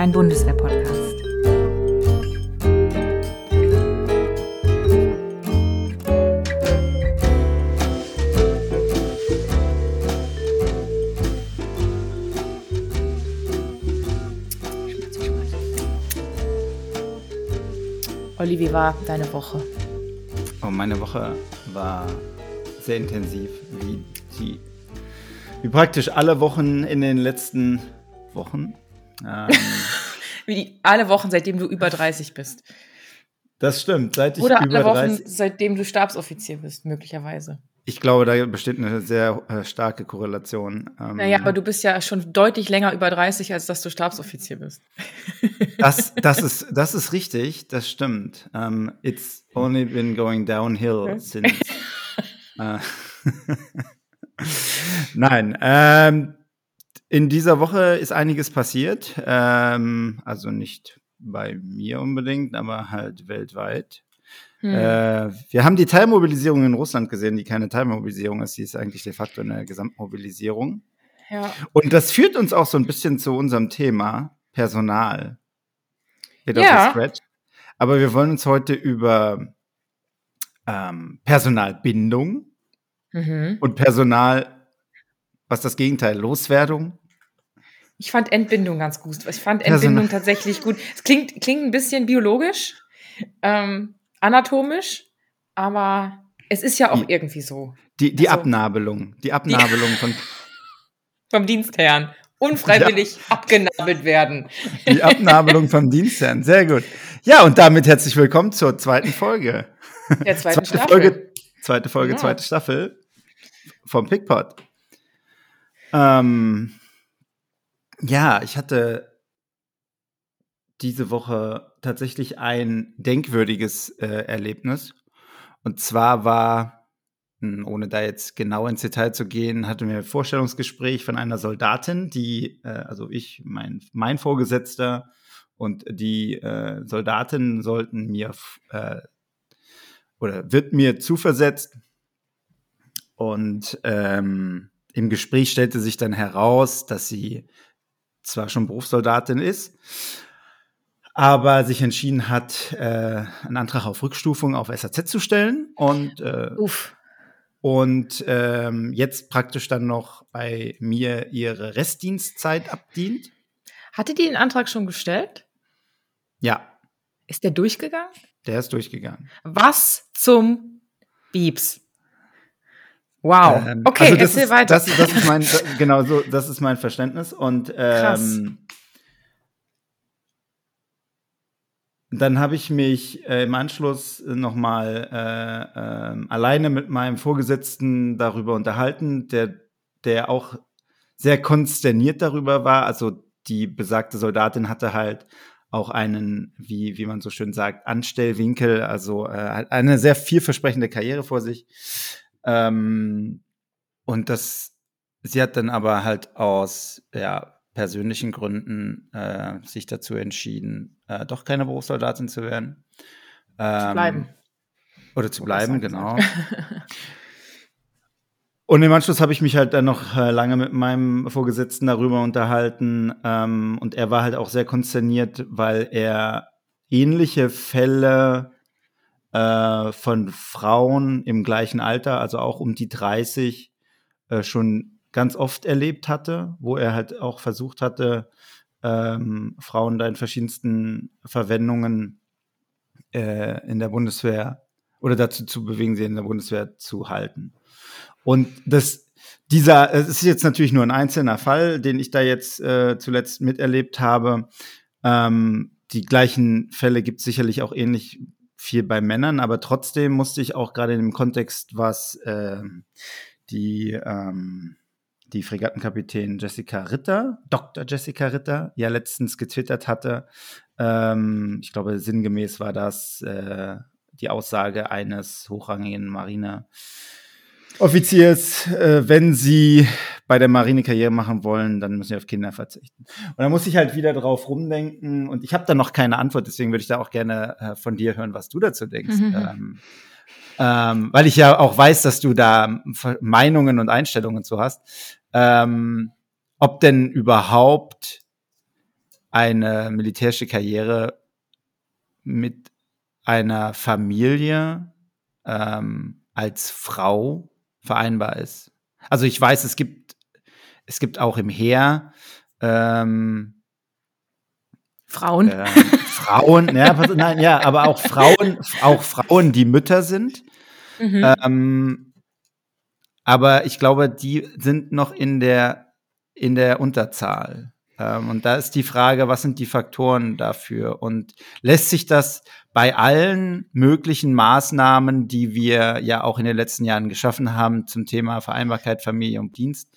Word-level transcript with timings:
kein 0.00 0.12
Bundeswehr-Podcast. 0.12 1.14
Olli, 18.38 18.58
wie 18.58 18.72
war 18.72 18.94
deine 19.06 19.30
Woche? 19.34 19.62
Oh, 20.62 20.70
meine 20.70 20.98
Woche 20.98 21.34
war 21.74 22.06
sehr 22.80 22.96
intensiv, 22.96 23.50
wie 23.82 24.02
die, 24.38 24.58
wie 25.60 25.68
praktisch 25.68 26.08
alle 26.08 26.40
Wochen 26.40 26.84
in 26.84 27.02
den 27.02 27.18
letzten 27.18 27.80
Wochen. 28.32 28.72
Ähm, 29.26 29.48
wie 30.46 30.54
die, 30.54 30.80
alle 30.82 31.08
Wochen, 31.08 31.30
seitdem 31.30 31.58
du 31.58 31.66
über 31.66 31.90
30 31.90 32.34
bist. 32.34 32.62
Das 33.58 33.82
stimmt, 33.82 34.14
seit 34.16 34.38
ich 34.38 34.44
Oder 34.44 34.62
über 34.64 34.78
alle 34.78 34.84
Wochen, 34.84 35.16
30, 35.16 35.24
seitdem 35.26 35.76
du 35.76 35.84
Stabsoffizier 35.84 36.58
bist, 36.58 36.86
möglicherweise. 36.86 37.58
Ich 37.84 38.00
glaube, 38.00 38.24
da 38.24 38.46
besteht 38.46 38.78
eine 38.78 39.00
sehr 39.00 39.42
äh, 39.48 39.64
starke 39.64 40.04
Korrelation. 40.04 40.90
Ähm, 41.00 41.16
naja, 41.16 41.38
aber 41.38 41.52
du 41.52 41.60
bist 41.60 41.82
ja 41.82 42.00
schon 42.00 42.32
deutlich 42.32 42.68
länger 42.68 42.92
über 42.92 43.10
30, 43.10 43.52
als 43.52 43.66
dass 43.66 43.82
du 43.82 43.90
Stabsoffizier 43.90 44.56
bist. 44.58 44.82
Das, 45.78 46.14
das, 46.14 46.42
ist, 46.42 46.66
das 46.72 46.94
ist 46.94 47.14
richtig, 47.14 47.68
das 47.68 47.88
stimmt. 47.88 48.50
Um, 48.52 48.60
ähm, 48.60 48.92
it's 49.02 49.46
only 49.54 49.86
been 49.86 50.14
going 50.14 50.44
downhill 50.44 51.18
since. 51.18 51.54
äh, 52.58 52.78
Nein, 55.14 55.56
ähm, 55.60 56.34
in 57.10 57.28
dieser 57.28 57.58
Woche 57.58 57.96
ist 57.96 58.12
einiges 58.12 58.50
passiert. 58.50 59.20
Ähm, 59.26 60.22
also 60.24 60.50
nicht 60.50 61.00
bei 61.18 61.58
mir 61.60 62.00
unbedingt, 62.00 62.54
aber 62.54 62.90
halt 62.90 63.28
weltweit. 63.28 64.02
Hm. 64.60 64.70
Äh, 64.70 65.30
wir 65.50 65.64
haben 65.64 65.74
die 65.74 65.86
Teilmobilisierung 65.86 66.64
in 66.64 66.74
Russland 66.74 67.10
gesehen, 67.10 67.36
die 67.36 67.44
keine 67.44 67.68
Teilmobilisierung 67.68 68.42
ist, 68.42 68.56
die 68.56 68.62
ist 68.62 68.76
eigentlich 68.76 69.02
de 69.02 69.12
facto 69.12 69.40
eine 69.40 69.64
Gesamtmobilisierung. 69.64 70.82
Ja. 71.30 71.52
Und 71.72 71.92
das 71.92 72.12
führt 72.12 72.36
uns 72.36 72.52
auch 72.52 72.66
so 72.66 72.78
ein 72.78 72.86
bisschen 72.86 73.18
zu 73.18 73.36
unserem 73.36 73.70
Thema 73.70 74.36
Personal. 74.52 75.38
ja. 76.46 76.92
Aber 77.76 77.98
wir 77.98 78.12
wollen 78.12 78.30
uns 78.30 78.46
heute 78.46 78.74
über 78.74 79.52
ähm, 80.66 81.20
Personalbindung 81.24 82.46
mhm. 83.12 83.58
und 83.60 83.74
Personal, 83.74 84.59
was 85.50 85.60
das 85.60 85.76
Gegenteil, 85.76 86.16
Loswerdung. 86.16 86.98
Ich 87.98 88.10
fand 88.12 88.32
Entbindung 88.32 88.78
ganz 88.78 89.00
gut. 89.00 89.18
Ich 89.28 89.36
fand 89.36 89.62
Entbindung 89.62 90.06
Personal. 90.06 90.08
tatsächlich 90.08 90.62
gut. 90.62 90.76
Es 90.94 91.02
klingt, 91.02 91.38
klingt 91.42 91.64
ein 91.64 91.70
bisschen 91.70 92.06
biologisch. 92.06 92.76
Ähm, 93.42 93.96
anatomisch, 94.20 95.04
aber 95.54 96.24
es 96.48 96.62
ist 96.62 96.78
ja 96.78 96.92
auch 96.92 97.04
die, 97.04 97.12
irgendwie 97.12 97.42
so. 97.42 97.74
Die, 97.98 98.14
die 98.14 98.28
also, 98.30 98.40
Abnabelung, 98.40 99.16
die 99.22 99.32
Abnabelung 99.32 99.90
die, 99.90 99.96
von 99.96 100.14
vom 101.30 101.46
Dienstherrn. 101.46 102.14
Unfreiwillig 102.38 103.16
ja. 103.16 103.20
abgenabelt 103.28 104.04
werden. 104.04 104.48
Die 104.88 105.02
Abnabelung 105.02 105.68
vom 105.68 105.90
Dienstherrn, 105.90 106.42
sehr 106.42 106.64
gut. 106.64 106.84
Ja, 107.24 107.42
und 107.42 107.58
damit 107.58 107.86
herzlich 107.86 108.16
willkommen 108.16 108.52
zur 108.52 108.78
zweiten 108.78 109.12
Folge. 109.12 109.66
Der 110.24 110.38
zweiten 110.38 110.64
zweite 110.64 110.66
Staffel. 110.66 110.88
Folge, 110.88 111.32
zweite 111.60 111.88
Folge, 111.90 112.12
ja. 112.14 112.18
zweite 112.18 112.42
Staffel 112.42 112.98
vom 113.84 114.08
Pickpot. 114.08 114.69
Ähm, 115.92 116.72
ja, 118.00 118.42
ich 118.42 118.56
hatte 118.56 119.10
diese 120.80 121.10
Woche 121.10 121.72
tatsächlich 121.82 122.38
ein 122.38 122.94
denkwürdiges 122.96 123.90
äh, 123.98 124.06
Erlebnis. 124.06 124.94
Und 125.62 125.80
zwar 125.80 126.24
war, 126.24 126.88
hm, 127.40 127.66
ohne 127.66 127.88
da 127.88 128.00
jetzt 128.00 128.36
genau 128.36 128.66
ins 128.66 128.80
Detail 128.80 129.12
zu 129.12 129.26
gehen, 129.26 129.66
hatten 129.66 129.88
wir 129.88 129.98
ein 129.98 130.04
Vorstellungsgespräch 130.04 131.04
von 131.04 131.16
einer 131.16 131.38
Soldatin, 131.38 132.08
die, 132.08 132.60
äh, 132.64 132.68
also 132.68 133.10
ich, 133.10 133.42
mein, 133.44 133.80
mein 133.92 134.18
Vorgesetzter 134.18 135.10
und 135.56 135.84
die 135.90 136.36
äh, 136.36 136.82
Soldatin 136.86 137.62
sollten 137.62 138.06
mir 138.06 138.32
äh, 138.70 139.02
oder 140.18 140.50
wird 140.52 140.72
mir 140.72 140.98
zuversetzt. 141.00 141.76
Und 143.14 143.78
ähm, 143.84 144.70
im 145.00 145.08
Gespräch 145.08 145.50
stellte 145.50 145.80
sich 145.80 145.96
dann 145.96 146.12
heraus, 146.12 146.84
dass 146.84 147.08
sie 147.08 147.48
zwar 148.22 148.50
schon 148.50 148.66
Berufssoldatin 148.66 149.38
ist, 149.38 149.78
aber 151.14 151.64
sich 151.64 151.80
entschieden 151.80 152.28
hat, 152.28 152.72
äh, 152.74 153.24
einen 153.44 153.56
Antrag 153.56 153.86
auf 153.86 154.02
Rückstufung 154.02 154.54
auf 154.54 154.68
SAZ 154.68 155.10
zu 155.10 155.18
stellen 155.18 155.72
und 155.74 156.20
äh, 156.20 156.50
Uff. 156.58 156.94
und 157.62 158.22
ähm, 158.26 158.92
jetzt 158.92 159.30
praktisch 159.30 159.68
dann 159.68 159.86
noch 159.86 160.26
bei 160.32 160.76
mir 160.80 161.32
ihre 161.32 161.76
Restdienstzeit 161.76 162.70
abdient. 162.70 163.30
Hatte 163.94 164.14
die 164.14 164.26
den 164.26 164.36
Antrag 164.36 164.68
schon 164.68 164.84
gestellt? 164.84 165.46
Ja. 166.40 166.78
Ist 167.26 167.42
der 167.42 167.52
durchgegangen? 167.52 168.12
Der 168.46 168.58
ist 168.58 168.72
durchgegangen. 168.74 169.30
Was 169.44 170.10
zum 170.12 170.82
Bieps? 171.32 171.80
Wow. 173.22 173.62
Ähm, 173.66 173.82
okay, 173.84 174.04
also 174.04 174.16
erzähl 174.16 174.44
ist, 174.44 174.50
weiter. 174.50 174.74
Das, 174.74 174.84
das, 174.96 175.12
ist 175.12 175.26
mein, 175.26 175.44
genau 175.78 176.02
so, 176.02 176.22
das 176.30 176.48
ist 176.48 176.60
mein 176.60 176.76
Verständnis. 176.76 177.32
Und 177.32 177.72
ähm, 177.76 178.58
dann 182.10 182.38
habe 182.38 182.56
ich 182.56 182.70
mich 182.70 183.26
äh, 183.28 183.44
im 183.44 183.54
Anschluss 183.54 184.22
nochmal 184.26 185.08
äh, 185.12 185.78
äh, 185.78 186.26
alleine 186.28 186.70
mit 186.70 186.88
meinem 186.88 187.18
Vorgesetzten 187.18 188.18
darüber 188.18 188.54
unterhalten, 188.54 189.28
der, 189.28 189.54
der 190.04 190.28
auch 190.28 190.56
sehr 191.16 191.40
konsterniert 191.40 192.22
darüber 192.22 192.64
war. 192.64 192.86
Also 192.86 193.22
die 193.46 193.66
besagte 193.66 194.18
Soldatin 194.18 194.68
hatte 194.68 194.92
halt 194.92 195.26
auch 195.70 195.88
einen, 195.88 196.52
wie, 196.58 196.98
wie 196.98 197.06
man 197.06 197.20
so 197.20 197.30
schön 197.30 197.52
sagt, 197.52 197.86
Anstellwinkel, 197.86 198.82
also 198.82 199.26
äh, 199.26 199.66
eine 199.70 199.98
sehr 199.98 200.16
vielversprechende 200.16 200.88
Karriere 200.88 201.22
vor 201.22 201.40
sich. 201.40 201.66
Ähm, 202.44 203.42
und 204.04 204.28
das, 204.28 204.76
sie 205.22 205.40
hat 205.42 205.56
dann 205.56 205.70
aber 205.70 206.04
halt 206.04 206.36
aus, 206.36 207.02
ja, 207.14 207.56
persönlichen 207.74 208.32
Gründen 208.32 209.08
äh, 209.12 209.58
sich 209.64 209.86
dazu 209.86 210.14
entschieden, 210.14 211.00
äh, 211.06 211.24
doch 211.24 211.44
keine 211.44 211.64
Berufssoldatin 211.64 212.28
zu 212.28 212.42
werden. 212.42 212.84
Ähm, 213.58 213.80
zu 213.80 213.92
bleiben. 213.92 214.28
Oder 215.14 215.30
zu 215.30 215.44
bleiben, 215.44 215.80
genau. 215.80 216.16
Und 218.70 218.84
im 218.84 218.92
Anschluss 218.92 219.20
habe 219.20 219.32
ich 219.32 219.42
mich 219.42 219.56
halt 219.56 219.74
dann 219.74 219.84
noch 219.84 220.16
äh, 220.16 220.30
lange 220.30 220.56
mit 220.56 220.72
meinem 220.72 221.28
Vorgesetzten 221.28 221.88
darüber 221.88 222.22
unterhalten. 222.22 223.12
Ähm, 223.24 223.78
und 223.80 223.96
er 223.96 224.12
war 224.12 224.22
halt 224.22 224.36
auch 224.36 224.48
sehr 224.48 224.64
konsterniert, 224.64 225.44
weil 225.48 225.88
er 225.90 226.50
ähnliche 226.88 227.50
Fälle 227.50 228.52
äh, 229.32 229.92
von 229.92 230.28
Frauen 230.28 231.22
im 231.24 231.44
gleichen 231.44 231.80
Alter, 231.80 232.20
also 232.20 232.38
auch 232.38 232.60
um 232.60 232.74
die 232.74 232.88
30, 232.88 233.72
äh, 234.28 234.42
schon 234.42 234.98
ganz 235.12 235.36
oft 235.36 235.64
erlebt 235.64 236.08
hatte, 236.08 236.56
wo 236.60 236.76
er 236.76 236.94
halt 236.94 237.20
auch 237.20 237.40
versucht 237.40 237.82
hatte, 237.82 238.28
ähm, 238.82 239.56
Frauen 239.58 239.98
da 239.98 240.06
in 240.06 240.16
verschiedensten 240.16 241.10
Verwendungen 241.24 242.20
äh, 243.12 243.66
in 243.68 243.78
der 243.78 243.88
Bundeswehr 243.88 244.62
oder 245.00 245.16
dazu 245.16 245.44
zu 245.44 245.64
bewegen, 245.64 245.96
sie 245.96 246.04
in 246.04 246.14
der 246.14 246.22
Bundeswehr 246.22 246.76
zu 246.78 247.08
halten. 247.08 247.52
Und 248.22 248.48
das, 248.66 249.08
dieser, 249.50 249.92
es 249.92 250.08
ist 250.08 250.22
jetzt 250.22 250.44
natürlich 250.44 250.72
nur 250.72 250.82
ein 250.82 250.90
einzelner 250.90 251.38
Fall, 251.38 251.80
den 251.80 251.98
ich 251.98 252.10
da 252.10 252.20
jetzt 252.20 252.60
äh, 252.60 252.98
zuletzt 252.98 253.40
miterlebt 253.40 254.00
habe. 254.00 254.48
Ähm, 255.02 255.72
die 255.92 256.02
gleichen 256.02 256.70
Fälle 256.70 257.02
gibt 257.02 257.18
es 257.18 257.24
sicherlich 257.24 257.62
auch 257.62 257.72
ähnlich 257.72 258.20
viel 258.60 258.82
bei 258.82 259.00
Männern, 259.00 259.40
aber 259.40 259.58
trotzdem 259.58 260.12
musste 260.12 260.42
ich 260.42 260.54
auch 260.54 260.74
gerade 260.74 260.92
in 260.92 260.98
dem 260.98 261.12
Kontext, 261.14 261.78
was 261.78 262.16
äh, 262.16 262.60
die 263.48 263.92
ähm, 263.92 264.76
die 265.28 265.42
Fregattenkapitän 265.42 266.38
Jessica 266.38 266.82
Ritter, 266.82 267.38
Dr. 267.48 267.84
Jessica 267.88 268.26
Ritter, 268.26 268.72
ja 268.76 268.90
letztens 268.90 269.38
getwittert 269.38 269.88
hatte. 269.88 270.26
Ähm, 270.78 271.60
ich 271.62 271.72
glaube, 271.72 271.98
sinngemäß 271.98 272.60
war 272.60 272.74
das 272.74 273.22
äh, 273.22 273.76
die 274.12 274.28
Aussage 274.28 274.90
eines 274.90 275.48
hochrangigen 275.48 276.08
Marineoffiziers, 277.80 278.66
äh, 278.68 279.08
wenn 279.08 279.34
sie 279.34 279.88
bei 280.26 280.38
der 280.38 280.48
Marine 280.48 280.82
Karriere 280.82 281.10
machen 281.10 281.42
wollen, 281.42 281.80
dann 281.80 281.96
müssen 281.96 282.10
sie 282.10 282.16
auf 282.16 282.26
Kinder 282.26 282.52
verzichten. 282.52 283.04
Und 283.28 283.38
da 283.38 283.48
muss 283.48 283.66
ich 283.66 283.76
halt 283.76 283.96
wieder 283.96 284.12
drauf 284.12 284.48
rumdenken 284.48 285.28
und 285.28 285.42
ich 285.42 285.54
habe 285.54 285.64
da 285.66 285.74
noch 285.74 285.92
keine 285.92 286.18
Antwort, 286.18 286.46
deswegen 286.46 286.70
würde 286.70 286.82
ich 286.82 286.88
da 286.88 286.98
auch 286.98 287.10
gerne 287.10 287.56
äh, 287.58 287.76
von 287.76 287.96
dir 287.96 288.16
hören, 288.16 288.34
was 288.34 288.48
du 288.48 288.60
dazu 288.60 288.86
denkst. 288.86 289.16
Mhm. 289.16 289.34
Ähm, 289.34 289.78
ähm, 290.58 291.08
weil 291.12 291.26
ich 291.26 291.36
ja 291.36 291.58
auch 291.58 291.76
weiß, 291.76 292.02
dass 292.02 292.20
du 292.20 292.34
da 292.34 292.82
Meinungen 293.20 293.78
und 293.78 293.88
Einstellungen 293.88 294.44
zu 294.44 294.60
hast 294.60 294.82
ähm, 295.32 296.12
ob 296.58 296.80
denn 296.80 297.10
überhaupt 297.10 298.20
eine 299.30 299.90
militärische 299.90 300.46
Karriere 300.46 301.20
mit 302.22 302.70
einer 303.24 303.74
Familie 303.74 304.92
ähm, 305.44 306.22
als 306.34 306.70
Frau 306.70 307.49
vereinbar 307.82 308.36
ist. 308.36 308.72
Also 309.08 309.24
ich 309.24 309.40
weiß, 309.40 309.64
es 309.64 309.76
gibt, 309.76 310.16
es 310.86 311.00
gibt 311.00 311.18
auch 311.18 311.38
im 311.38 311.48
Heer 311.48 312.12
ähm, 312.60 313.62
Frauen. 315.06 315.48
Äh, 315.48 315.66
Frauen, 315.66 316.76
ja, 316.76 316.92
nein, 317.14 317.40
ja, 317.40 317.64
aber 317.64 317.88
auch 317.88 317.98
Frauen, 317.98 318.58
auch 318.82 319.02
Frauen, 319.02 319.52
die 319.52 319.64
Mütter 319.64 320.02
sind. 320.02 320.44
Mhm. 320.98 321.34
Ähm, 321.42 322.14
aber 323.24 323.64
ich 323.66 323.78
glaube, 323.78 324.08
die 324.08 324.48
sind 324.56 324.92
noch 324.92 325.12
in 325.12 325.40
der, 325.40 325.92
in 326.34 326.54
der 326.54 326.80
Unterzahl. 326.80 327.72
Ähm, 328.00 328.30
und 328.30 328.44
da 328.46 328.56
ist 328.56 328.74
die 328.74 328.82
Frage, 328.82 329.28
was 329.28 329.42
sind 329.42 329.58
die 329.58 329.66
Faktoren 329.66 330.38
dafür? 330.38 331.02
Und 331.02 331.34
lässt 331.60 331.90
sich 331.90 332.06
das 332.06 332.42
bei 332.72 332.96
allen 332.96 333.68
möglichen 333.72 334.32
Maßnahmen, 334.32 335.28
die 335.28 335.54
wir 335.54 336.00
ja 336.02 336.24
auch 336.24 336.38
in 336.38 336.46
den 336.46 336.56
letzten 336.56 336.84
Jahren 336.84 337.10
geschaffen 337.10 337.54
haben 337.54 337.86
zum 337.86 338.06
Thema 338.06 338.40
Vereinbarkeit 338.40 339.02
Familie 339.02 339.40
und 339.40 339.58
Dienst, 339.58 339.90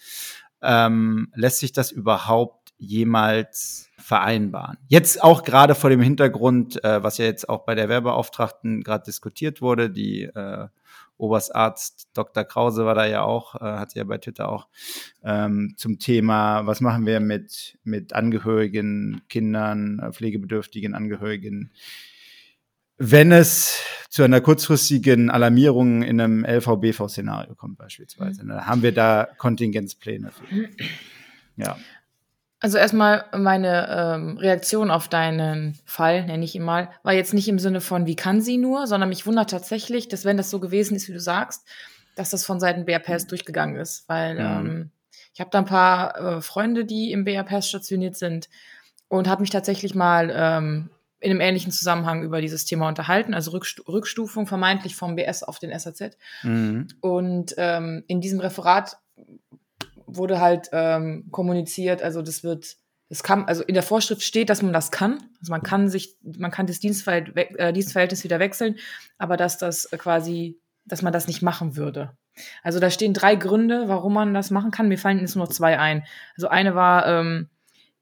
ähm, 0.61 1.31
lässt 1.33 1.59
sich 1.59 1.71
das 1.71 1.91
überhaupt 1.91 2.73
jemals 2.77 3.89
vereinbaren? 3.97 4.77
Jetzt 4.88 5.23
auch 5.23 5.44
gerade 5.44 5.73
vor 5.73 5.89
dem 5.89 6.01
Hintergrund, 6.01 6.83
äh, 6.83 7.01
was 7.01 7.17
ja 7.17 7.25
jetzt 7.25 7.47
auch 7.47 7.63
bei 7.65 7.73
der 7.73 7.88
Werbeauftragten 7.88 8.81
gerade 8.83 9.05
diskutiert 9.05 9.61
wurde, 9.61 9.89
die 9.89 10.23
äh, 10.23 10.67
Oberstarzt 11.24 12.10
Dr. 12.14 12.44
Krause 12.44 12.86
war 12.86 12.96
da 12.96 13.06
ja 13.06 13.24
auch, 13.24 13.56
äh, 13.56 13.60
hat 13.60 13.96
ja 13.96 14.04
bei 14.04 14.18
Twitter 14.18 14.50
auch 14.50 14.68
ähm, 15.24 15.74
zum 15.78 15.98
Thema, 15.98 16.66
was 16.66 16.81
machen 16.81 17.06
wir 17.06 17.22
mit, 17.22 17.78
mit 17.86 18.14
Angehörigen, 18.14 19.22
Kindern, 19.30 20.00
äh, 20.00 20.12
pflegebedürftigen 20.12 20.94
Angehörigen, 20.94 21.72
wenn 22.98 23.31
es 23.31 23.81
zu 24.10 24.24
einer 24.24 24.42
kurzfristigen 24.42 25.30
Alarmierung 25.30 26.04
in 26.04 26.20
einem 26.20 26.46
LVBV-Szenario 26.46 27.56
kommt 27.56 27.78
beispielsweise. 27.78 28.44
Mhm. 28.44 28.50
Dann 28.50 28.68
haben 28.68 28.84
wir 28.84 28.94
da 28.94 29.28
Kontingenzpläne 29.38 30.31
für. 30.31 30.70
Ja. 31.56 31.78
Also 32.63 32.77
erstmal 32.77 33.25
meine 33.38 33.89
ähm, 33.89 34.38
Reaktion 34.38 34.89
auf 34.89 35.10
deinen 35.10 35.77
Fall, 35.83 36.25
nenne 36.25 36.45
ich 36.45 36.56
ihn 36.56 36.63
mal, 36.63 36.89
war 37.04 37.12
jetzt 37.12 37.33
nicht 37.33 37.50
im 37.50 37.60
Sinne 37.60 37.81
von, 37.81 38.06
wie 38.06 38.15
kann 38.15 38.39
sie 38.39 38.57
nur, 38.57 38.88
sondern 38.88 39.10
mich 39.10 39.25
wundert 39.25 39.50
tatsächlich, 39.50 40.07
dass 40.07 40.24
wenn 40.24 40.38
das 40.38 40.50
so 40.50 40.62
gewesen 40.62 40.95
ist, 40.95 41.10
wie 41.10 41.12
du 41.13 41.19
sagst, 41.19 41.68
dass 42.15 42.30
das 42.30 42.45
von 42.45 42.62
Seiten 42.62 42.86
BRPS 42.86 43.27
durchgegangen 43.27 43.75
ist. 43.75 44.07
Weil 44.07 44.36
mhm. 44.36 44.39
ähm, 44.69 44.92
ich 45.33 45.42
habe 45.42 45.50
da 45.51 45.57
ein 45.57 45.65
paar 45.65 46.15
äh, 46.38 46.42
Freunde, 46.42 46.86
die 46.86 47.12
im 47.12 47.25
BRPS 47.25 47.68
stationiert 47.68 48.15
sind 48.15 48.48
und 49.10 49.27
habe 49.27 49.42
mich 49.42 49.50
tatsächlich 49.50 49.94
mal 49.94 50.31
ähm, 50.33 50.89
in 51.19 51.31
einem 51.31 51.42
ähnlichen 51.42 51.74
Zusammenhang 51.74 52.24
über 52.24 52.39
dieses 52.39 52.63
Thema 52.63 52.88
unterhalten, 52.88 53.33
also 53.33 53.51
Rückstu 53.51 53.83
Rückstufung 53.92 54.48
vermeintlich 54.48 54.95
vom 54.95 55.18
BS 55.18 55.44
auf 55.44 55.60
den 55.60 55.77
SAZ. 55.77 56.18
Mhm. 56.44 56.88
Und 57.01 57.56
ähm, 57.57 58.06
in 58.07 58.21
diesem 58.21 58.39
Referat 58.39 59.00
wurde 60.07 60.39
halt 60.39 60.69
ähm, 60.71 61.27
kommuniziert, 61.31 62.01
also 62.01 62.21
das 62.21 62.44
wird, 62.44 62.77
das 63.09 63.23
kann, 63.23 63.45
also 63.45 63.63
in 63.63 63.73
der 63.73 63.83
Vorschrift 63.83 64.23
steht, 64.23 64.50
dass 64.50 64.61
man 64.61 64.73
das 64.73 64.91
kann. 64.91 65.19
Also 65.39 65.51
man 65.51 65.63
kann 65.63 65.89
sich, 65.89 66.17
man 66.21 66.51
kann 66.51 66.67
das 66.67 66.79
Dienstverhält, 66.79 67.35
äh, 67.35 67.73
Dienstverhältnis 67.73 68.23
wieder 68.23 68.39
wechseln, 68.39 68.75
aber 69.17 69.38
dass 69.38 69.57
das 69.57 69.89
quasi, 69.97 70.59
dass 70.85 71.01
man 71.01 71.13
das 71.13 71.27
nicht 71.27 71.41
machen 71.41 71.75
würde. 71.75 72.17
Also 72.63 72.79
da 72.79 72.89
stehen 72.89 73.13
drei 73.13 73.35
Gründe, 73.35 73.88
warum 73.88 74.13
man 74.13 74.33
das 74.33 74.50
machen 74.50 74.71
kann. 74.71 74.88
Mir 74.88 74.97
fallen 74.97 75.19
jetzt 75.19 75.35
nur 75.35 75.50
zwei 75.50 75.79
ein. 75.79 76.03
Also 76.35 76.47
eine 76.47 76.75
war, 76.75 77.05
ähm, 77.07 77.50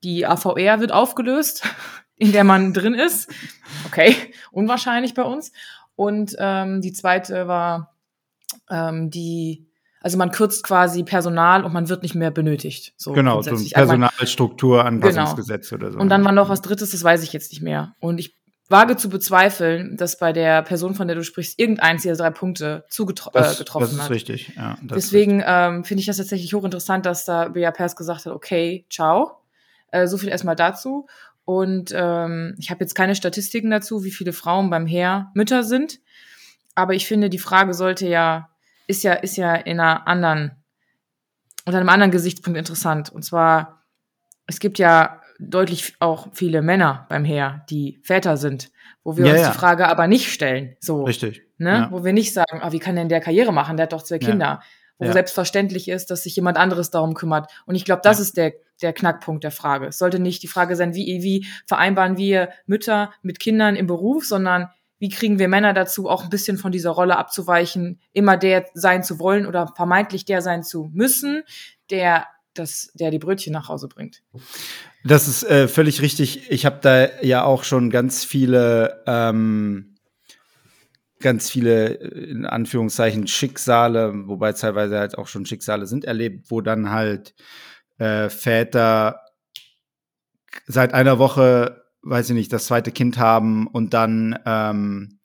die 0.04 0.26
AVR 0.26 0.80
wird 0.80 0.92
aufgelöst, 0.92 1.64
in 2.16 2.32
der 2.32 2.44
man 2.44 2.74
drin 2.74 2.94
ist. 2.94 3.32
Okay, 3.86 4.16
unwahrscheinlich 4.52 5.14
bei 5.14 5.24
uns. 5.24 5.52
Und 5.96 6.36
ähm, 6.40 6.82
die 6.82 6.94
zweite 6.94 7.48
war 7.48 7.96
ähm, 8.70 9.10
die 9.10 9.68
also 10.02 10.18
man 10.18 10.32
kürzt 10.32 10.64
quasi 10.64 11.04
Personal 11.04 11.64
und 11.64 11.74
man 11.74 11.88
wird 11.88 12.02
nicht 12.02 12.16
mehr 12.16 12.32
benötigt. 12.32 12.94
So 12.98 13.14
genau, 13.14 13.42
so 13.42 13.52
ein 13.52 13.56
also 13.56 13.70
Personalstruktur, 13.70 14.84
Anpassungsgesetz 14.84 15.70
genau. 15.70 15.84
oder 15.84 15.92
so. 15.94 16.00
Und 16.00 16.10
dann 16.10 16.26
war 16.26 16.32
noch 16.32 16.50
was 16.50 16.62
Drittes, 16.62 16.92
das 16.92 17.04
weiß 17.04 17.24
ich 17.24 17.34
jetzt 17.34 17.52
nicht 17.52 17.62
mehr. 17.62 17.96
Und 18.00 18.20
ich 18.20 18.36
wage 18.68 18.98
zu 18.98 19.10
bezweifeln, 19.10 19.98
dass 19.98 20.18
bei 20.18 20.34
der 20.34 20.64
Person, 20.64 20.96
von 20.96 21.08
der 21.08 21.16
du 21.16 21.24
sprichst, 21.24 21.60
irgendeins 21.60 22.02
dieser 22.02 22.16
drei 22.16 22.32
Punkte 22.32 22.86
zugetroffen 22.90 23.40
hat. 23.42 23.60
Das 23.60 23.92
ist 23.92 24.02
hat. 24.02 24.10
richtig, 24.10 24.54
ja. 24.56 24.78
Deswegen 24.82 25.44
ähm, 25.46 25.84
finde 25.84 26.00
ich 26.00 26.08
das 26.08 26.18
tatsächlich 26.18 26.54
hochinteressant, 26.54 27.06
dass 27.06 27.26
da 27.26 27.50
Bea 27.50 27.72
Pers 27.72 27.96
gesagt 27.96 28.26
hat, 28.26 28.34
okay, 28.34 28.86
ciao. 28.90 29.38
Äh, 29.92 30.08
so 30.08 30.18
viel 30.18 30.30
erstmal 30.30 30.56
dazu. 30.56 31.08
Und 31.44 31.92
ähm, 31.94 32.56
ich 32.60 32.72
habe 32.72 32.80
jetzt 32.82 32.96
keine 32.96 33.14
Statistiken 33.14 33.70
dazu, 33.70 34.04
wie 34.04 34.12
viele 34.12 34.32
Frauen 34.34 34.70
beim 34.70 34.88
Heer 34.88 35.32
Mütter 35.34 35.64
sind. 35.64 36.00
Aber 36.74 36.94
ich 36.94 37.06
finde, 37.06 37.30
die 37.30 37.40
Frage 37.40 37.74
sollte 37.74 38.08
ja 38.08 38.51
ist 38.92 39.04
ja, 39.04 39.14
ist 39.14 39.38
ja 39.38 39.56
in 39.56 39.80
einer 39.80 40.08
anderen, 40.08 40.52
unter 41.66 41.80
einem 41.80 41.90
anderen 41.90 42.12
Gesichtspunkt 42.12 42.60
interessant. 42.60 43.10
Und 43.10 43.24
zwar, 43.24 43.84
es 44.46 44.60
gibt 44.60 44.78
ja 44.78 45.22
deutlich 45.40 45.96
auch 46.00 46.28
viele 46.34 46.62
Männer 46.62 47.08
beim 47.10 47.26
Heer, 47.26 47.66
die 47.70 48.00
Väter 48.04 48.38
sind, 48.38 48.70
wo 49.04 49.18
wir 49.18 49.26
ja, 49.26 49.32
uns 49.32 49.42
ja. 49.42 49.52
die 49.52 49.58
Frage 49.58 49.88
aber 49.88 50.08
nicht 50.08 50.32
stellen. 50.32 50.76
So, 50.80 51.04
Richtig. 51.04 51.42
Ne? 51.58 51.70
Ja. 51.70 51.92
Wo 51.92 52.04
wir 52.04 52.14
nicht 52.14 52.34
sagen, 52.34 52.60
ah, 52.62 52.72
wie 52.72 52.80
kann 52.80 52.96
denn 52.96 53.10
der 53.10 53.22
Karriere 53.22 53.52
machen? 53.52 53.78
Der 53.78 53.86
hat 53.86 53.94
doch 53.94 54.04
zwei 54.04 54.20
Kinder. 54.20 54.62
Wo 54.98 55.12
selbstverständlich 55.12 55.88
ist, 55.88 56.12
dass 56.12 56.22
sich 56.22 56.36
jemand 56.36 56.58
anderes 56.58 56.92
darum 56.92 57.16
kümmert. 57.16 57.52
Und 57.66 57.74
ich 57.74 57.86
glaube, 57.86 58.02
das 58.04 58.20
ist 58.20 58.38
der, 58.38 58.54
der 58.84 58.94
Knackpunkt 58.94 59.44
der 59.44 59.50
Frage. 59.50 59.88
Es 59.88 59.98
sollte 59.98 60.20
nicht 60.20 60.44
die 60.44 60.48
Frage 60.48 60.76
sein, 60.76 60.94
wie, 60.94 61.24
wie 61.24 61.48
vereinbaren 61.66 62.18
wir 62.18 62.50
Mütter 62.68 63.12
mit 63.24 63.40
Kindern 63.40 63.76
im 63.76 63.88
Beruf, 63.88 64.26
sondern 64.26 64.70
wie 65.02 65.10
kriegen 65.10 65.40
wir 65.40 65.48
Männer 65.48 65.74
dazu, 65.74 66.08
auch 66.08 66.24
ein 66.24 66.30
bisschen 66.30 66.60
von 66.60 66.72
dieser 66.72 66.92
Rolle 66.92 67.18
abzuweichen, 67.18 68.00
immer 68.14 68.38
der 68.38 68.68
sein 68.76 69.04
zu 69.04 69.18
wollen 69.18 69.48
oder 69.48 69.74
vermeintlich 69.76 70.26
der 70.26 70.44
sein 70.44 70.62
zu 70.62 70.92
müssen, 70.94 71.42
der 71.90 72.28
das, 72.54 72.92
der 72.94 73.10
die 73.10 73.18
Brötchen 73.18 73.52
nach 73.52 73.68
Hause 73.68 73.88
bringt. 73.88 74.22
Das 75.04 75.28
ist 75.28 75.44
äh, 75.44 75.68
völlig 75.68 76.04
richtig. 76.04 76.52
Ich 76.52 76.68
habe 76.68 76.78
da 76.84 77.20
ja 77.24 77.44
auch 77.44 77.64
schon 77.64 77.90
ganz 77.90 78.24
viele, 78.24 79.02
ähm, 79.08 79.96
ganz 81.20 81.50
viele 81.50 82.00
äh, 82.00 82.30
in 82.30 82.46
Anführungszeichen 82.46 83.26
Schicksale, 83.26 84.28
wobei 84.28 84.54
teilweise 84.54 85.00
halt 85.00 85.18
auch 85.18 85.28
schon 85.28 85.48
Schicksale 85.48 85.88
sind 85.88 86.06
erlebt, 86.06 86.52
wo 86.52 86.62
dann 86.62 86.92
halt 86.92 87.34
äh, 87.98 88.30
Väter 88.30 89.22
seit 90.68 90.94
einer 90.94 91.18
Woche 91.18 91.81
weiß 92.04 92.30
ich 92.30 92.36
nicht, 92.36 92.52
das 92.54 92.66
zweite 92.66 92.92
Kind 92.92 93.18
haben 93.18 93.68
und 93.68 93.94
dann 93.94 94.38
ähm, 94.46 95.20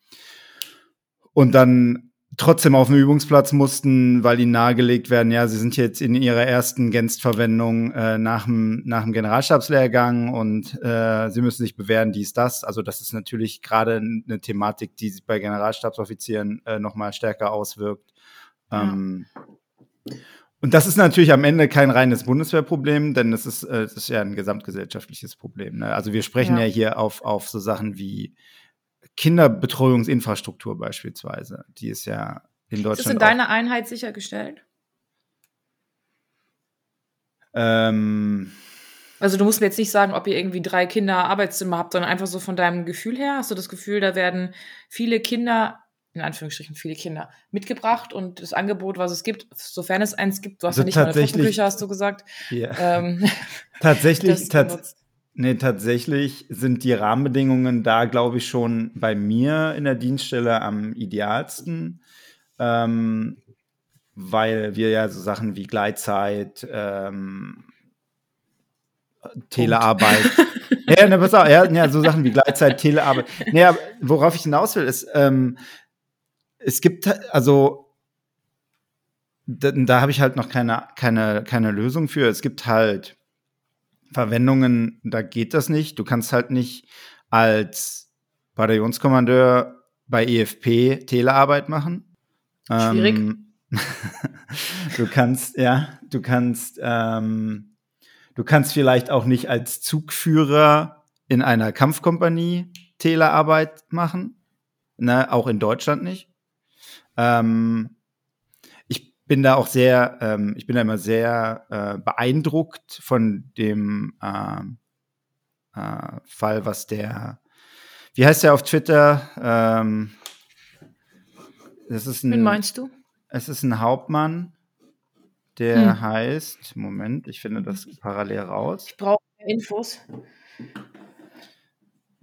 und 1.32 1.52
dann 1.54 2.06
trotzdem 2.36 2.74
auf 2.74 2.88
den 2.88 2.96
Übungsplatz 2.96 3.52
mussten, 3.52 4.22
weil 4.22 4.40
ihnen 4.40 4.52
nahegelegt 4.52 5.10
werden, 5.10 5.32
ja, 5.32 5.46
sie 5.48 5.58
sind 5.58 5.76
jetzt 5.76 6.00
in 6.00 6.14
ihrer 6.14 6.44
ersten 6.44 6.90
Genstverwendung 6.90 7.92
äh, 7.92 8.18
nach, 8.18 8.44
dem, 8.44 8.82
nach 8.84 9.04
dem 9.04 9.12
Generalstabslehrgang 9.12 10.34
und 10.34 10.74
äh, 10.82 11.30
sie 11.30 11.40
müssen 11.40 11.62
sich 11.62 11.76
bewähren, 11.76 12.12
dies, 12.12 12.32
das. 12.32 12.64
Also 12.64 12.82
das 12.82 13.00
ist 13.00 13.12
natürlich 13.12 13.62
gerade 13.62 13.96
eine 13.96 14.40
Thematik, 14.40 14.96
die 14.96 15.10
sich 15.10 15.24
bei 15.24 15.38
Generalstabsoffizieren 15.38 16.62
äh, 16.66 16.78
noch 16.78 16.94
mal 16.94 17.12
stärker 17.12 17.52
auswirkt. 17.52 18.12
Ja. 18.70 18.82
Ähm, 18.82 19.26
und 20.62 20.72
das 20.72 20.86
ist 20.86 20.96
natürlich 20.96 21.32
am 21.32 21.44
Ende 21.44 21.68
kein 21.68 21.90
reines 21.90 22.24
Bundeswehrproblem, 22.24 23.14
denn 23.14 23.32
es 23.32 23.44
ist, 23.44 23.62
äh, 23.64 23.84
ist 23.84 24.08
ja 24.08 24.22
ein 24.22 24.34
gesamtgesellschaftliches 24.34 25.36
Problem. 25.36 25.78
Ne? 25.78 25.94
Also 25.94 26.12
wir 26.12 26.22
sprechen 26.22 26.56
ja. 26.56 26.64
ja, 26.64 26.72
hier 26.72 26.98
auf, 26.98 27.22
auf 27.22 27.48
so 27.48 27.58
Sachen 27.58 27.98
wie 27.98 28.34
Kinderbetreuungsinfrastruktur 29.16 30.78
beispielsweise. 30.78 31.64
Die 31.68 31.88
ist 31.88 32.06
ja 32.06 32.42
in 32.68 32.82
Deutschland. 32.82 32.98
Ist 32.98 33.06
das 33.06 33.12
in 33.12 33.18
deiner 33.18 33.48
Einheit 33.48 33.86
sichergestellt? 33.86 34.64
Ähm, 37.54 38.52
also 39.18 39.38
du 39.38 39.44
musst 39.44 39.60
mir 39.60 39.66
jetzt 39.66 39.78
nicht 39.78 39.90
sagen, 39.90 40.12
ob 40.12 40.26
ihr 40.26 40.36
irgendwie 40.36 40.60
drei 40.60 40.86
Kinder 40.86 41.24
Arbeitszimmer 41.24 41.78
habt, 41.78 41.92
sondern 41.92 42.10
einfach 42.10 42.26
so 42.26 42.38
von 42.38 42.56
deinem 42.56 42.84
Gefühl 42.84 43.16
her. 43.16 43.36
Hast 43.38 43.50
du 43.50 43.54
das 43.54 43.68
Gefühl, 43.68 44.00
da 44.00 44.14
werden 44.14 44.54
viele 44.88 45.20
Kinder 45.20 45.80
in 46.16 46.22
Anführungsstrichen 46.22 46.74
viele 46.74 46.94
Kinder 46.94 47.30
mitgebracht 47.50 48.12
und 48.12 48.42
das 48.42 48.52
Angebot, 48.52 48.98
was 48.98 49.12
es 49.12 49.22
gibt, 49.22 49.46
sofern 49.54 50.02
es 50.02 50.14
eins 50.14 50.40
gibt, 50.40 50.62
du 50.62 50.66
hast 50.66 50.78
also 50.78 50.82
ja 50.82 50.86
nicht 50.86 50.96
mal 50.96 51.04
eine 51.04 51.12
Trockenküche, 51.12 51.62
hast 51.62 51.80
du 51.80 51.88
gesagt. 51.88 52.28
Ja. 52.50 52.98
Ähm, 52.98 53.28
tatsächlich, 53.80 54.48
tats 54.48 54.96
nee, 55.34 55.54
tatsächlich 55.54 56.46
sind 56.48 56.82
die 56.82 56.94
Rahmenbedingungen 56.94 57.82
da, 57.82 58.06
glaube 58.06 58.38
ich, 58.38 58.48
schon 58.48 58.90
bei 58.94 59.14
mir 59.14 59.74
in 59.76 59.84
der 59.84 59.94
Dienststelle 59.94 60.62
am 60.62 60.94
idealsten, 60.94 62.02
ähm, 62.58 63.36
weil 64.14 64.74
wir 64.74 64.88
ja 64.88 65.08
so 65.08 65.20
Sachen 65.20 65.54
wie 65.56 65.64
Gleitzeit, 65.64 66.66
ähm, 66.70 67.64
Telearbeit. 69.50 70.30
ja, 70.88 71.06
ne, 71.06 71.18
pass 71.18 71.34
auf, 71.34 71.48
ja, 71.48 71.70
ja, 71.70 71.88
so 71.88 72.00
Sachen 72.02 72.24
wie 72.24 72.30
Gleitzeit, 72.30 72.78
Telearbeit. 72.78 73.26
Naja, 73.52 73.76
worauf 74.00 74.34
ich 74.34 74.42
hinaus 74.42 74.74
will, 74.76 74.84
ist, 74.84 75.06
ähm, 75.14 75.58
es 76.58 76.80
gibt 76.80 77.06
also 77.32 77.86
da, 79.46 79.70
da 79.72 80.00
habe 80.00 80.10
ich 80.10 80.20
halt 80.20 80.36
noch 80.36 80.48
keine, 80.48 80.88
keine, 80.96 81.44
keine 81.44 81.70
Lösung 81.70 82.08
für. 82.08 82.28
Es 82.28 82.42
gibt 82.42 82.66
halt 82.66 83.16
Verwendungen, 84.12 85.00
da 85.04 85.22
geht 85.22 85.54
das 85.54 85.68
nicht. 85.68 85.98
Du 85.98 86.04
kannst 86.04 86.32
halt 86.32 86.50
nicht 86.50 86.88
als 87.30 88.10
Bataillonskommandeur 88.54 89.84
bei 90.06 90.24
EFP 90.24 91.06
Telearbeit 91.06 91.68
machen. 91.68 92.16
Schwierig. 92.66 93.16
Ähm, 93.16 93.54
du 94.96 95.06
kannst, 95.06 95.56
ja, 95.56 95.98
du 96.08 96.20
kannst, 96.20 96.78
ähm, 96.82 97.76
du 98.34 98.44
kannst 98.44 98.72
vielleicht 98.72 99.10
auch 99.10 99.24
nicht 99.24 99.48
als 99.48 99.80
Zugführer 99.80 101.04
in 101.28 101.42
einer 101.42 101.72
Kampfkompanie 101.72 102.72
Telearbeit 102.98 103.84
machen. 103.90 104.42
Ne, 104.98 105.30
auch 105.30 105.46
in 105.46 105.58
Deutschland 105.58 106.02
nicht. 106.02 106.30
Ähm, 107.16 107.96
ich 108.88 109.14
bin 109.26 109.42
da 109.42 109.54
auch 109.54 109.66
sehr, 109.66 110.18
ähm, 110.20 110.54
ich 110.56 110.66
bin 110.66 110.76
da 110.76 110.82
immer 110.82 110.98
sehr 110.98 111.66
äh, 111.70 111.98
beeindruckt 111.98 113.00
von 113.02 113.50
dem 113.56 114.14
äh, 114.22 114.60
äh, 115.74 116.20
Fall, 116.24 116.64
was 116.64 116.86
der, 116.86 117.40
wie 118.14 118.26
heißt 118.26 118.42
der 118.42 118.54
auf 118.54 118.62
Twitter? 118.62 119.30
Ähm, 119.40 120.12
das 121.88 122.06
ist 122.06 122.24
ein, 122.24 122.32
Wen 122.32 122.42
meinst 122.42 122.78
du? 122.78 122.90
es 123.28 123.48
ist 123.48 123.62
ein 123.62 123.80
Hauptmann, 123.80 124.52
der 125.58 125.94
Hm. 125.94 126.00
heißt, 126.00 126.76
Moment, 126.76 127.28
ich 127.28 127.40
finde 127.40 127.62
das 127.62 127.86
parallel 128.00 128.40
raus. 128.40 128.86
Ich 128.88 128.96
brauche 128.96 129.22
Infos. 129.46 130.00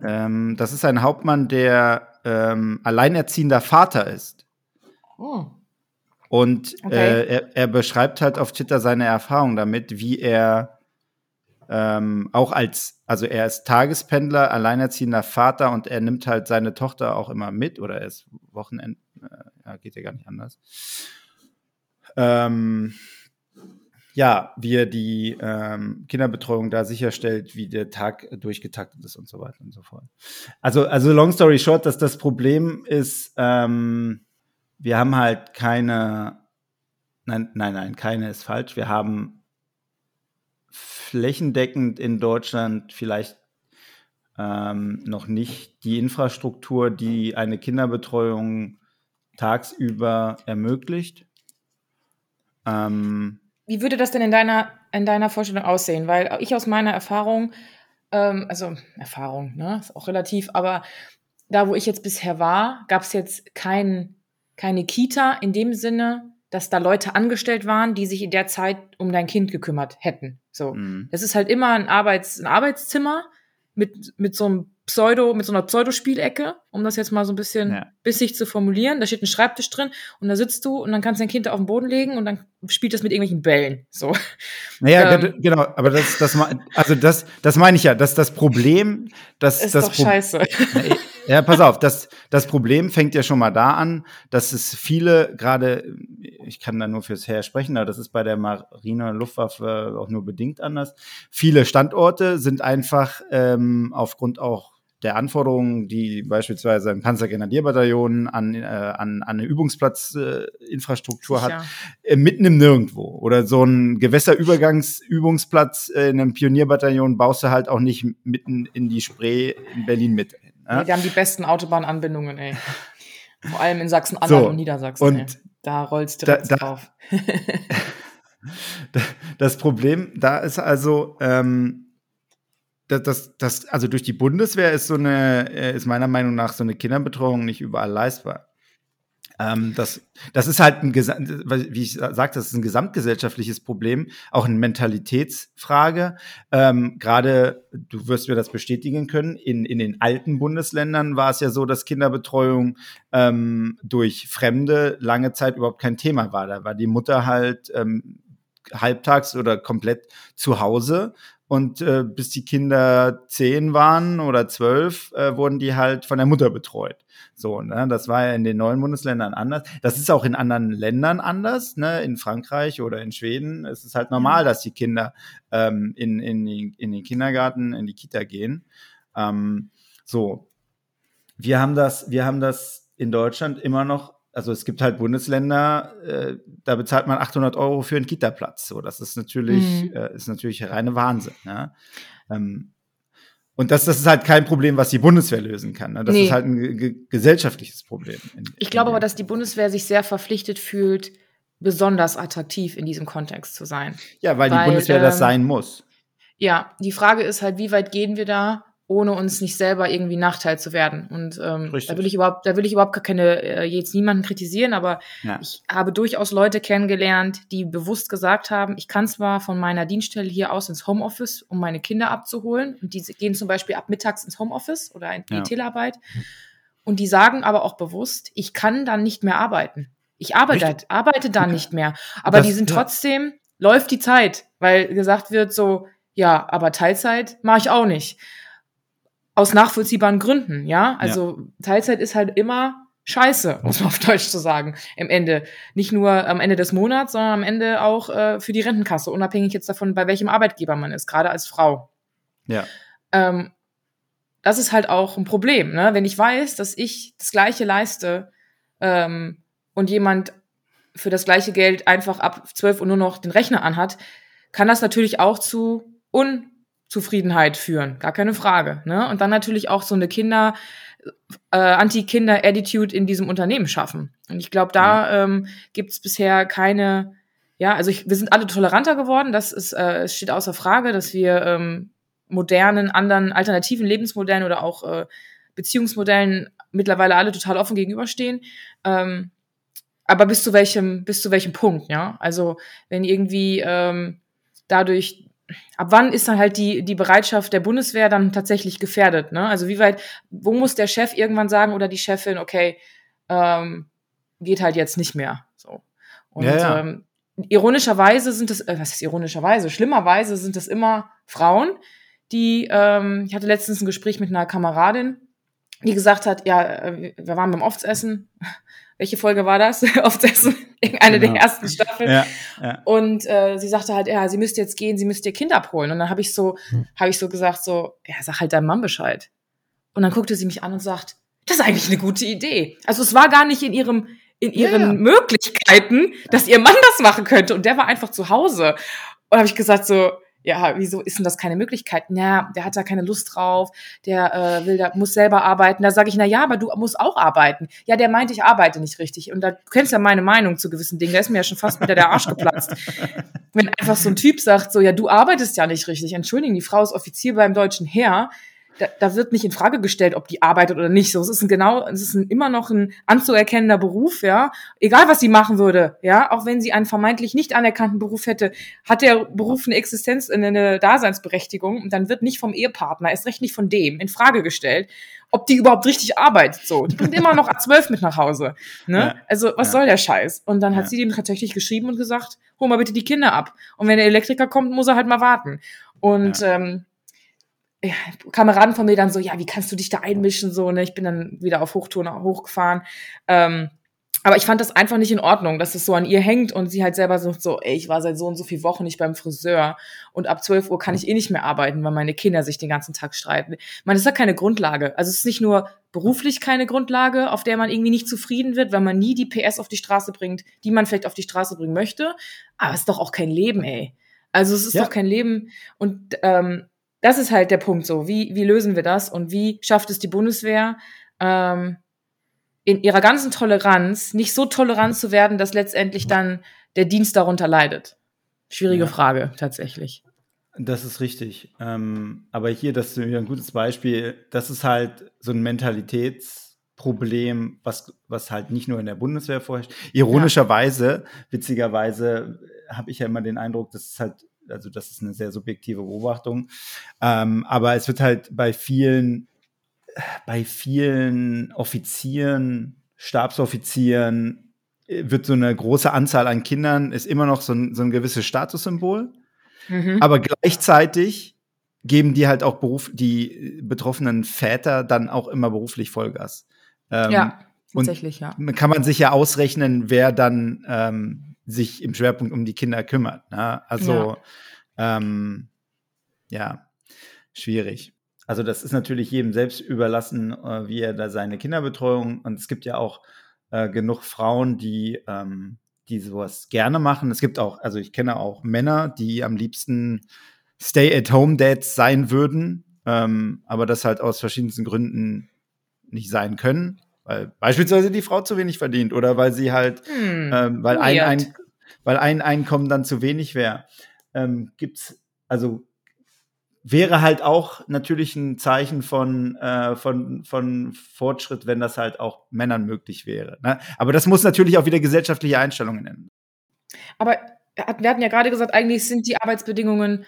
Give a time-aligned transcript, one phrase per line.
[0.01, 4.42] Ähm, das ist ein Hauptmann, der ähm, alleinerziehender Vater ist.
[5.17, 5.45] Oh.
[6.29, 6.95] Und Okay.
[6.95, 10.79] äh, er, er beschreibt halt auf Twitter seine Erfahrung damit, wie er
[11.69, 17.15] ähm, auch als, also er ist Tagespendler, alleinerziehender Vater und er nimmt halt seine Tochter
[17.15, 19.27] auch immer mit oder er ist Wochenend, äh,
[19.65, 20.59] ja, geht ja gar nicht anders.
[22.15, 22.93] Ähm,
[24.13, 29.39] ja, wie er die ähm, Kinderbetreuung da sicherstellt, wie der Tag durchgetaktet ist und so
[29.39, 30.03] weiter und so fort.
[30.61, 34.25] Also, also long story short, dass das Problem ist, ähm,
[34.83, 36.39] wir haben halt keine,
[37.25, 38.75] nein, nein, nein, keine ist falsch.
[38.75, 39.45] Wir haben
[40.69, 43.37] flächendeckend in Deutschland vielleicht
[44.37, 48.79] ähm, noch nicht die Infrastruktur, die eine Kinderbetreuung
[49.37, 51.27] tagsüber ermöglicht.
[52.65, 56.07] Ähm, Wie würde das denn in deiner, in deiner Vorstellung aussehen?
[56.07, 57.53] Weil ich aus meiner Erfahrung,
[58.11, 60.83] ähm, also Erfahrung, ne, ist auch relativ, aber
[61.47, 64.15] da, wo ich jetzt bisher war, gab es jetzt kein,
[64.55, 68.77] keine Kita in dem Sinne, dass da Leute angestellt waren, die sich in der Zeit
[68.99, 70.39] um dein Kind gekümmert hätten.
[70.51, 70.73] So.
[70.73, 71.07] mh.
[71.11, 73.25] Das ist halt immer ein, Arbeits-, ein Arbeitszimmer
[73.75, 77.37] mit, mit so einem Pseudo, mit so einer Pseudospielecke, um das jetzt mal so ein
[77.37, 77.87] bisschen Ja.
[78.03, 78.99] bissig zu formulieren.
[78.99, 81.47] Da steht ein Schreibtisch drin und da sitzt du und dann kannst du dein Kind
[81.47, 83.87] auf den Boden legen und dann spielt das mit irgendwelchen Bällen.
[83.89, 84.13] So.
[84.81, 85.21] Naja, Ähm.
[85.21, 86.37] ge- genau, aber das, das,
[86.75, 89.07] also das, das meine ich ja, dass das Problem,
[89.39, 90.39] dass Ist das doch Pro- scheiße.
[91.27, 95.35] Ja, pass auf, das, das Problem fängt ja schon mal da an, dass es viele,
[95.37, 95.95] gerade,
[96.45, 99.95] ich kann da nur fürs Heer sprechen, aber das ist bei der Marine und Luftwaffe
[99.97, 100.95] auch nur bedingt anders.
[101.31, 108.63] Viele Standorte sind einfach ähm, aufgrund auch der Anforderungen, die beispielsweise ein Panzergrenadierbataillon an, äh,
[108.63, 111.65] an, an eine Übungsplatzinfrastruktur äh, hat,
[112.03, 113.03] äh, mitten im Nirgendwo.
[113.19, 118.89] Oder so ein Gewässerübergangsübungsplatz äh, in einem Pionierbataillon baust du halt auch nicht mitten in
[118.89, 120.35] die Spree in Berlin mit.
[120.69, 120.83] Ne?
[120.85, 122.55] die haben die besten Autobahnanbindungen, ey.
[123.45, 125.03] Vor allem in Sachsen-Anhalt So, und Niedersachsen.
[125.05, 125.25] und ey.
[125.63, 126.91] Da rollst du da- direkt da- drauf.
[129.37, 131.93] Das Problem da ist also, ähm,
[132.89, 136.51] das, das, das, also durch die Bundeswehr ist so eine, äh, ist meiner Meinung nach
[136.53, 138.49] so eine Kinderbetreuung nicht überall leistbar.
[139.39, 140.01] Ähm, das,
[140.33, 146.15] das ist halt ein, wie ich sagte, das ist ein gesamtgesellschaftliches Problem, auch eine Mentalitätsfrage.
[146.51, 151.39] Ähm, Gerade, du wirst mir das bestätigen können, in, in den alten Bundesländern war es
[151.39, 152.77] ja so, dass Kinderbetreuung
[153.11, 156.47] ähm, durch Fremde lange Zeit überhaupt kein Thema war.
[156.47, 158.19] Da war die Mutter halt ähm,
[158.71, 161.13] halbtags oder komplett zu Hause
[161.47, 166.25] und äh, bis die Kinder zehn waren oder zwölf, äh, wurden die halt von der
[166.25, 167.02] Mutter betreut.
[167.35, 169.63] So, ne, das war ja in den neuen Bundesländern anders.
[169.81, 173.65] Das ist auch in anderen Ländern anders, ne, in Frankreich oder in Schweden.
[173.65, 175.13] Es ist halt normal, dass die Kinder
[175.51, 178.65] ähm, in, in, in den Kindergarten, in die Kita gehen.
[179.15, 179.69] Ähm,
[180.05, 180.47] so,
[181.37, 184.13] wir haben das, wir haben das in Deutschland immer noch.
[184.31, 188.67] Also es gibt halt Bundesländer, äh, da bezahlt man 800 Euro für einen Kita-Platz.
[188.67, 189.93] So, das ist natürlich, Mhm.
[189.93, 191.33] äh, ist natürlich reine Wahnsinn.
[191.43, 191.71] Ne?
[192.29, 192.71] Ähm,
[193.55, 195.93] und das, das ist halt kein Problem, was die Bundeswehr lösen kann.
[195.93, 196.03] Ne?
[196.03, 196.25] Das Nee.
[196.25, 198.19] ist halt ein ge ge gesellschaftliches Problem.
[198.35, 201.11] in- Ich glaube aber, dass die Bundeswehr sich sehr verpflichtet fühlt,
[201.59, 203.95] besonders attraktiv in diesem Kontext zu sein.
[204.21, 205.83] ja, weil, weil, die Bundeswehr das ähm, sein muss.
[206.37, 210.15] Ja, die Frage ist halt, wie weit gehen wir da, ohne uns nicht selber irgendwie
[210.15, 211.07] Nachteil zu werden?
[211.09, 211.87] Und ähm, Richtig.
[211.87, 214.99] da will ich überhaupt, da will ich überhaupt gar keine, äh, jetzt niemanden kritisieren, aber
[215.23, 215.39] Ja.
[215.41, 220.29] ich habe durchaus Leute kennengelernt, die bewusst gesagt haben, ich kann zwar von meiner Dienststelle
[220.29, 224.23] hier aus ins Homeoffice, um meine Kinder abzuholen, und die gehen zum Beispiel ab mittags
[224.23, 225.41] ins Homeoffice oder in die Ja.
[225.41, 225.95] Telearbeit,
[226.83, 229.89] und die sagen aber auch bewusst, ich kann dann nicht mehr arbeiten.
[230.17, 230.91] Ich arbeite, Richtig.
[230.91, 231.93] arbeite dann nicht mehr.
[232.23, 237.37] Aber Das- die sind trotzdem, läuft die Zeit, weil gesagt wird so, ja, aber Teilzeit
[237.41, 238.19] mache ich auch nicht.
[239.35, 240.95] Aus nachvollziehbaren Gründen, ja.
[240.99, 245.43] Also Teilzeit ist halt immer scheiße, muss man auf Deutsch zu sagen, im Ende.
[245.73, 249.53] Nicht nur am Ende des Monats, sondern am Ende auch äh, für die Rentenkasse, unabhängig
[249.53, 251.89] jetzt davon, bei welchem Arbeitgeber man ist, gerade als Frau.
[252.45, 252.65] Ja.
[253.11, 253.51] Ähm,
[254.41, 255.93] das ist halt auch ein Problem, ne?
[255.93, 258.31] Wenn ich weiß, dass ich das Gleiche leiste
[258.81, 260.33] ähm, und jemand
[260.95, 263.97] für das gleiche Geld einfach ab 12 Uhr nur noch den Rechner anhat,
[264.51, 265.99] kann das natürlich auch zu
[266.93, 268.83] Unzufriedenheit führen, gar keine Frage.
[268.85, 269.09] Ne?
[269.09, 270.53] Und dann natürlich auch so eine Kinder,
[271.51, 274.13] äh, Anti-Kinder-Attitude in diesem Unternehmen schaffen.
[274.29, 277.15] Und ich glaube, da ähm, gibt es bisher keine,
[277.57, 280.91] ja, also ich, wir sind alle toleranter geworden, das ist, äh, es steht außer Frage,
[280.91, 281.89] dass wir ähm,
[282.27, 285.05] modernen, anderen alternativen Lebensmodellen oder auch äh,
[285.55, 288.41] Beziehungsmodellen mittlerweile alle total offen gegenüberstehen.
[288.83, 289.31] Ähm,
[290.05, 292.17] aber bis zu welchem, bis zu welchem Punkt, ja?
[292.19, 292.57] Also
[292.89, 294.19] wenn irgendwie ähm,
[294.67, 295.25] dadurch,
[295.77, 299.47] ab wann ist dann halt die, die Bereitschaft der Bundeswehr dann tatsächlich gefährdet, ne?
[299.47, 302.77] Also wie weit, wo muss der Chef irgendwann sagen oder die Chefin, okay,
[303.29, 303.89] ähm,
[304.39, 305.45] geht halt jetzt nicht mehr.
[305.55, 305.81] So.
[306.29, 306.79] Und Ja, ja.
[306.79, 307.05] Ähm,
[307.35, 309.69] ironischerweise sind es, äh, was ist ironischerweise?
[309.69, 311.71] Schlimmerweise sind es immer Frauen,
[312.31, 315.17] die, ähm, ich hatte letztens ein Gespräch mit einer Kameradin,
[315.83, 318.29] die gesagt hat, ja, äh, wir waren beim Oftsessen.
[318.97, 319.83] Welche Folge war das?
[320.03, 321.33] Oftsessen, irgendeine Genau.
[321.33, 322.09] der ersten Staffeln.
[322.09, 322.25] Ja,
[322.61, 322.81] ja.
[322.85, 325.91] Und äh, sie sagte halt, ja, sie müsste jetzt gehen, sie müsste ihr Kind abholen.
[325.91, 326.57] Und dann habe ich so,
[326.99, 329.29] habe ich so gesagt, so, ja, sag halt deinem Mann Bescheid.
[329.93, 332.77] Und dann guckte sie mich an und sagt, das ist eigentlich eine gute Idee.
[332.85, 334.07] Also es war gar nicht in ihrem,
[334.39, 334.93] in ihren ja.
[334.93, 337.53] Möglichkeiten, dass ihr Mann das machen könnte.
[337.55, 338.75] Und der war einfach zu Hause.
[339.29, 340.11] Und habe ich gesagt so,
[340.43, 342.05] ja, wieso ist denn das keine Möglichkeit?
[342.09, 343.71] Na, der hat da keine Lust drauf,
[344.05, 345.83] der äh, will da, muss selber arbeiten.
[345.83, 347.67] Da sage ich, na ja, aber du musst auch arbeiten.
[347.85, 349.31] Ja, der meint, ich arbeite nicht richtig.
[349.31, 351.13] Und da du kennst ja meine Meinung zu gewissen Dingen.
[351.13, 352.75] Da ist mir ja schon fast wieder der Arsch geplatzt.
[353.53, 356.13] Wenn einfach so ein Typ sagt, so, ja, du arbeitest ja nicht richtig.
[356.13, 358.29] Entschuldigung, die Frau ist Offizier beim deutschen Heer.
[358.79, 361.11] Da, da wird nicht in Frage gestellt, ob die arbeitet oder nicht.
[361.11, 364.51] So, es ist ein genau, es ist ein, immer noch ein anzuerkennender Beruf, ja.
[364.79, 368.51] Egal was sie machen würde, ja, auch wenn sie einen vermeintlich nicht anerkannten Beruf hätte,
[368.89, 373.41] hat der Beruf eine Existenz, eine Daseinsberechtigung und dann wird nicht vom Ehepartner, erst recht
[373.41, 374.89] nicht von dem, in Frage gestellt,
[375.29, 376.61] ob die überhaupt richtig arbeitet.
[376.65, 378.55] So, die bringt immer noch A12 mit nach Hause.
[378.87, 378.97] Ne?
[378.99, 379.15] Ja.
[379.27, 379.71] Also, was Ja.
[379.71, 380.43] soll der Scheiß?
[380.45, 380.89] Und dann hat Ja.
[380.89, 383.53] sie dem tatsächlich geschrieben und gesagt, hol mal bitte die Kinder ab.
[383.77, 385.59] Und wenn der Elektriker kommt, muss er halt mal warten.
[385.99, 386.85] Und ähm,
[387.83, 387.93] ja,
[388.31, 390.51] Kameraden von mir dann so, ja, wie kannst du dich da einmischen?
[390.53, 390.83] So, ne?
[390.83, 392.81] Ich bin dann wieder auf Hochton hochgefahren.
[393.27, 393.69] Ähm,
[394.25, 396.67] aber ich fand das einfach nicht in Ordnung, dass es so an ihr hängt und
[396.69, 398.97] sie halt selber so, so, ey, ich war seit so und so vielen Wochen nicht
[398.97, 399.75] beim Friseur
[400.13, 402.69] und ab 12 Uhr kann ich eh nicht mehr arbeiten, weil meine Kinder sich den
[402.69, 403.55] ganzen Tag streiten.
[403.83, 404.97] Man, das ist ja keine Grundlage.
[404.97, 408.71] Also es ist nicht nur beruflich keine Grundlage, auf der man irgendwie nicht zufrieden wird,
[408.71, 411.57] weil man nie die PS auf die Straße bringt, die man vielleicht auf die Straße
[411.57, 412.15] bringen möchte.
[412.57, 413.93] Aber es ist doch auch kein Leben, ey.
[414.31, 414.83] Also es ist Ja.
[414.83, 415.49] doch kein Leben.
[415.77, 416.67] Und ähm,
[417.03, 418.07] das ist halt der Punkt so.
[418.07, 420.77] Wie, wie lösen wir das und wie schafft es die Bundeswehr,
[421.19, 421.75] ähm,
[422.63, 426.39] in ihrer ganzen Toleranz nicht so tolerant zu werden, dass letztendlich dann
[426.77, 427.97] der Dienst darunter leidet?
[428.49, 428.89] Schwierige Ja.
[428.89, 430.05] Frage, tatsächlich.
[430.57, 431.53] Das ist richtig.
[431.59, 434.25] Ähm, aber hier, das ist wieder ein gutes Beispiel.
[434.31, 439.73] Das ist halt so ein Mentalitätsproblem, was, was halt nicht nur in der Bundeswehr vorherrscht.
[439.91, 442.39] Ironischerweise, witzigerweise,
[442.69, 445.81] habe ich ja immer den Eindruck, das ist halt, also das ist eine sehr subjektive
[445.81, 446.49] Beobachtung.
[447.01, 449.27] Ähm, aber es wird halt bei vielen,
[450.25, 454.53] bei vielen Offizieren, Stabsoffizieren,
[454.87, 457.91] äh, wird so eine große Anzahl an Kindern, ist immer noch so ein, so ein
[457.91, 459.13] gewisses Statussymbol.
[459.69, 459.97] Mhm.
[460.01, 461.37] Aber gleichzeitig
[461.83, 466.47] geben die halt auch Beruf, die betroffenen Väter dann auch immer beruflich Vollgas.
[466.91, 467.39] Ähm, ja,
[467.73, 468.35] und- tatsächlich, ja.
[468.55, 473.29] Kann man sich ja ausrechnen, wer dann ähm, sich im Schwerpunkt um die Kinder kümmert.
[473.31, 473.69] Ne?
[473.69, 474.17] Also,
[474.77, 474.97] ja.
[474.97, 475.49] Ähm,
[476.29, 476.67] ja,
[477.33, 477.93] schwierig.
[478.25, 482.21] Also, das ist natürlich jedem selbst überlassen, äh, wie er da seine Kinderbetreuung.
[482.21, 483.01] Und es gibt ja auch
[483.51, 485.57] äh, genug Frauen, die, ähm,
[485.89, 487.11] die sowas gerne machen.
[487.11, 490.01] Es gibt auch, also ich kenne auch Männer, die am liebsten
[490.61, 495.29] Stay-at-home-Dads sein würden, ähm, aber das halt aus verschiedensten Gründen
[495.83, 500.31] nicht sein können, weil beispielsweise die Frau zu wenig verdient oder weil sie halt, Hm,
[500.33, 501.33] ähm, weil, ein, ein,
[501.83, 503.65] weil ein Einkommen dann zu wenig wäre.
[504.13, 505.63] Ähm, gibt's, also
[506.63, 512.21] wäre halt auch natürlich ein Zeichen von, äh, von, von Fortschritt, wenn das halt auch
[512.31, 513.37] Männern möglich wäre.
[513.43, 513.59] Ne?
[513.77, 516.11] Aber das muss natürlich auch wieder gesellschaftliche Einstellungen ändern.
[516.97, 517.17] Aber
[517.55, 520.05] wir hatten ja gerade gesagt, eigentlich sind die Arbeitsbedingungen,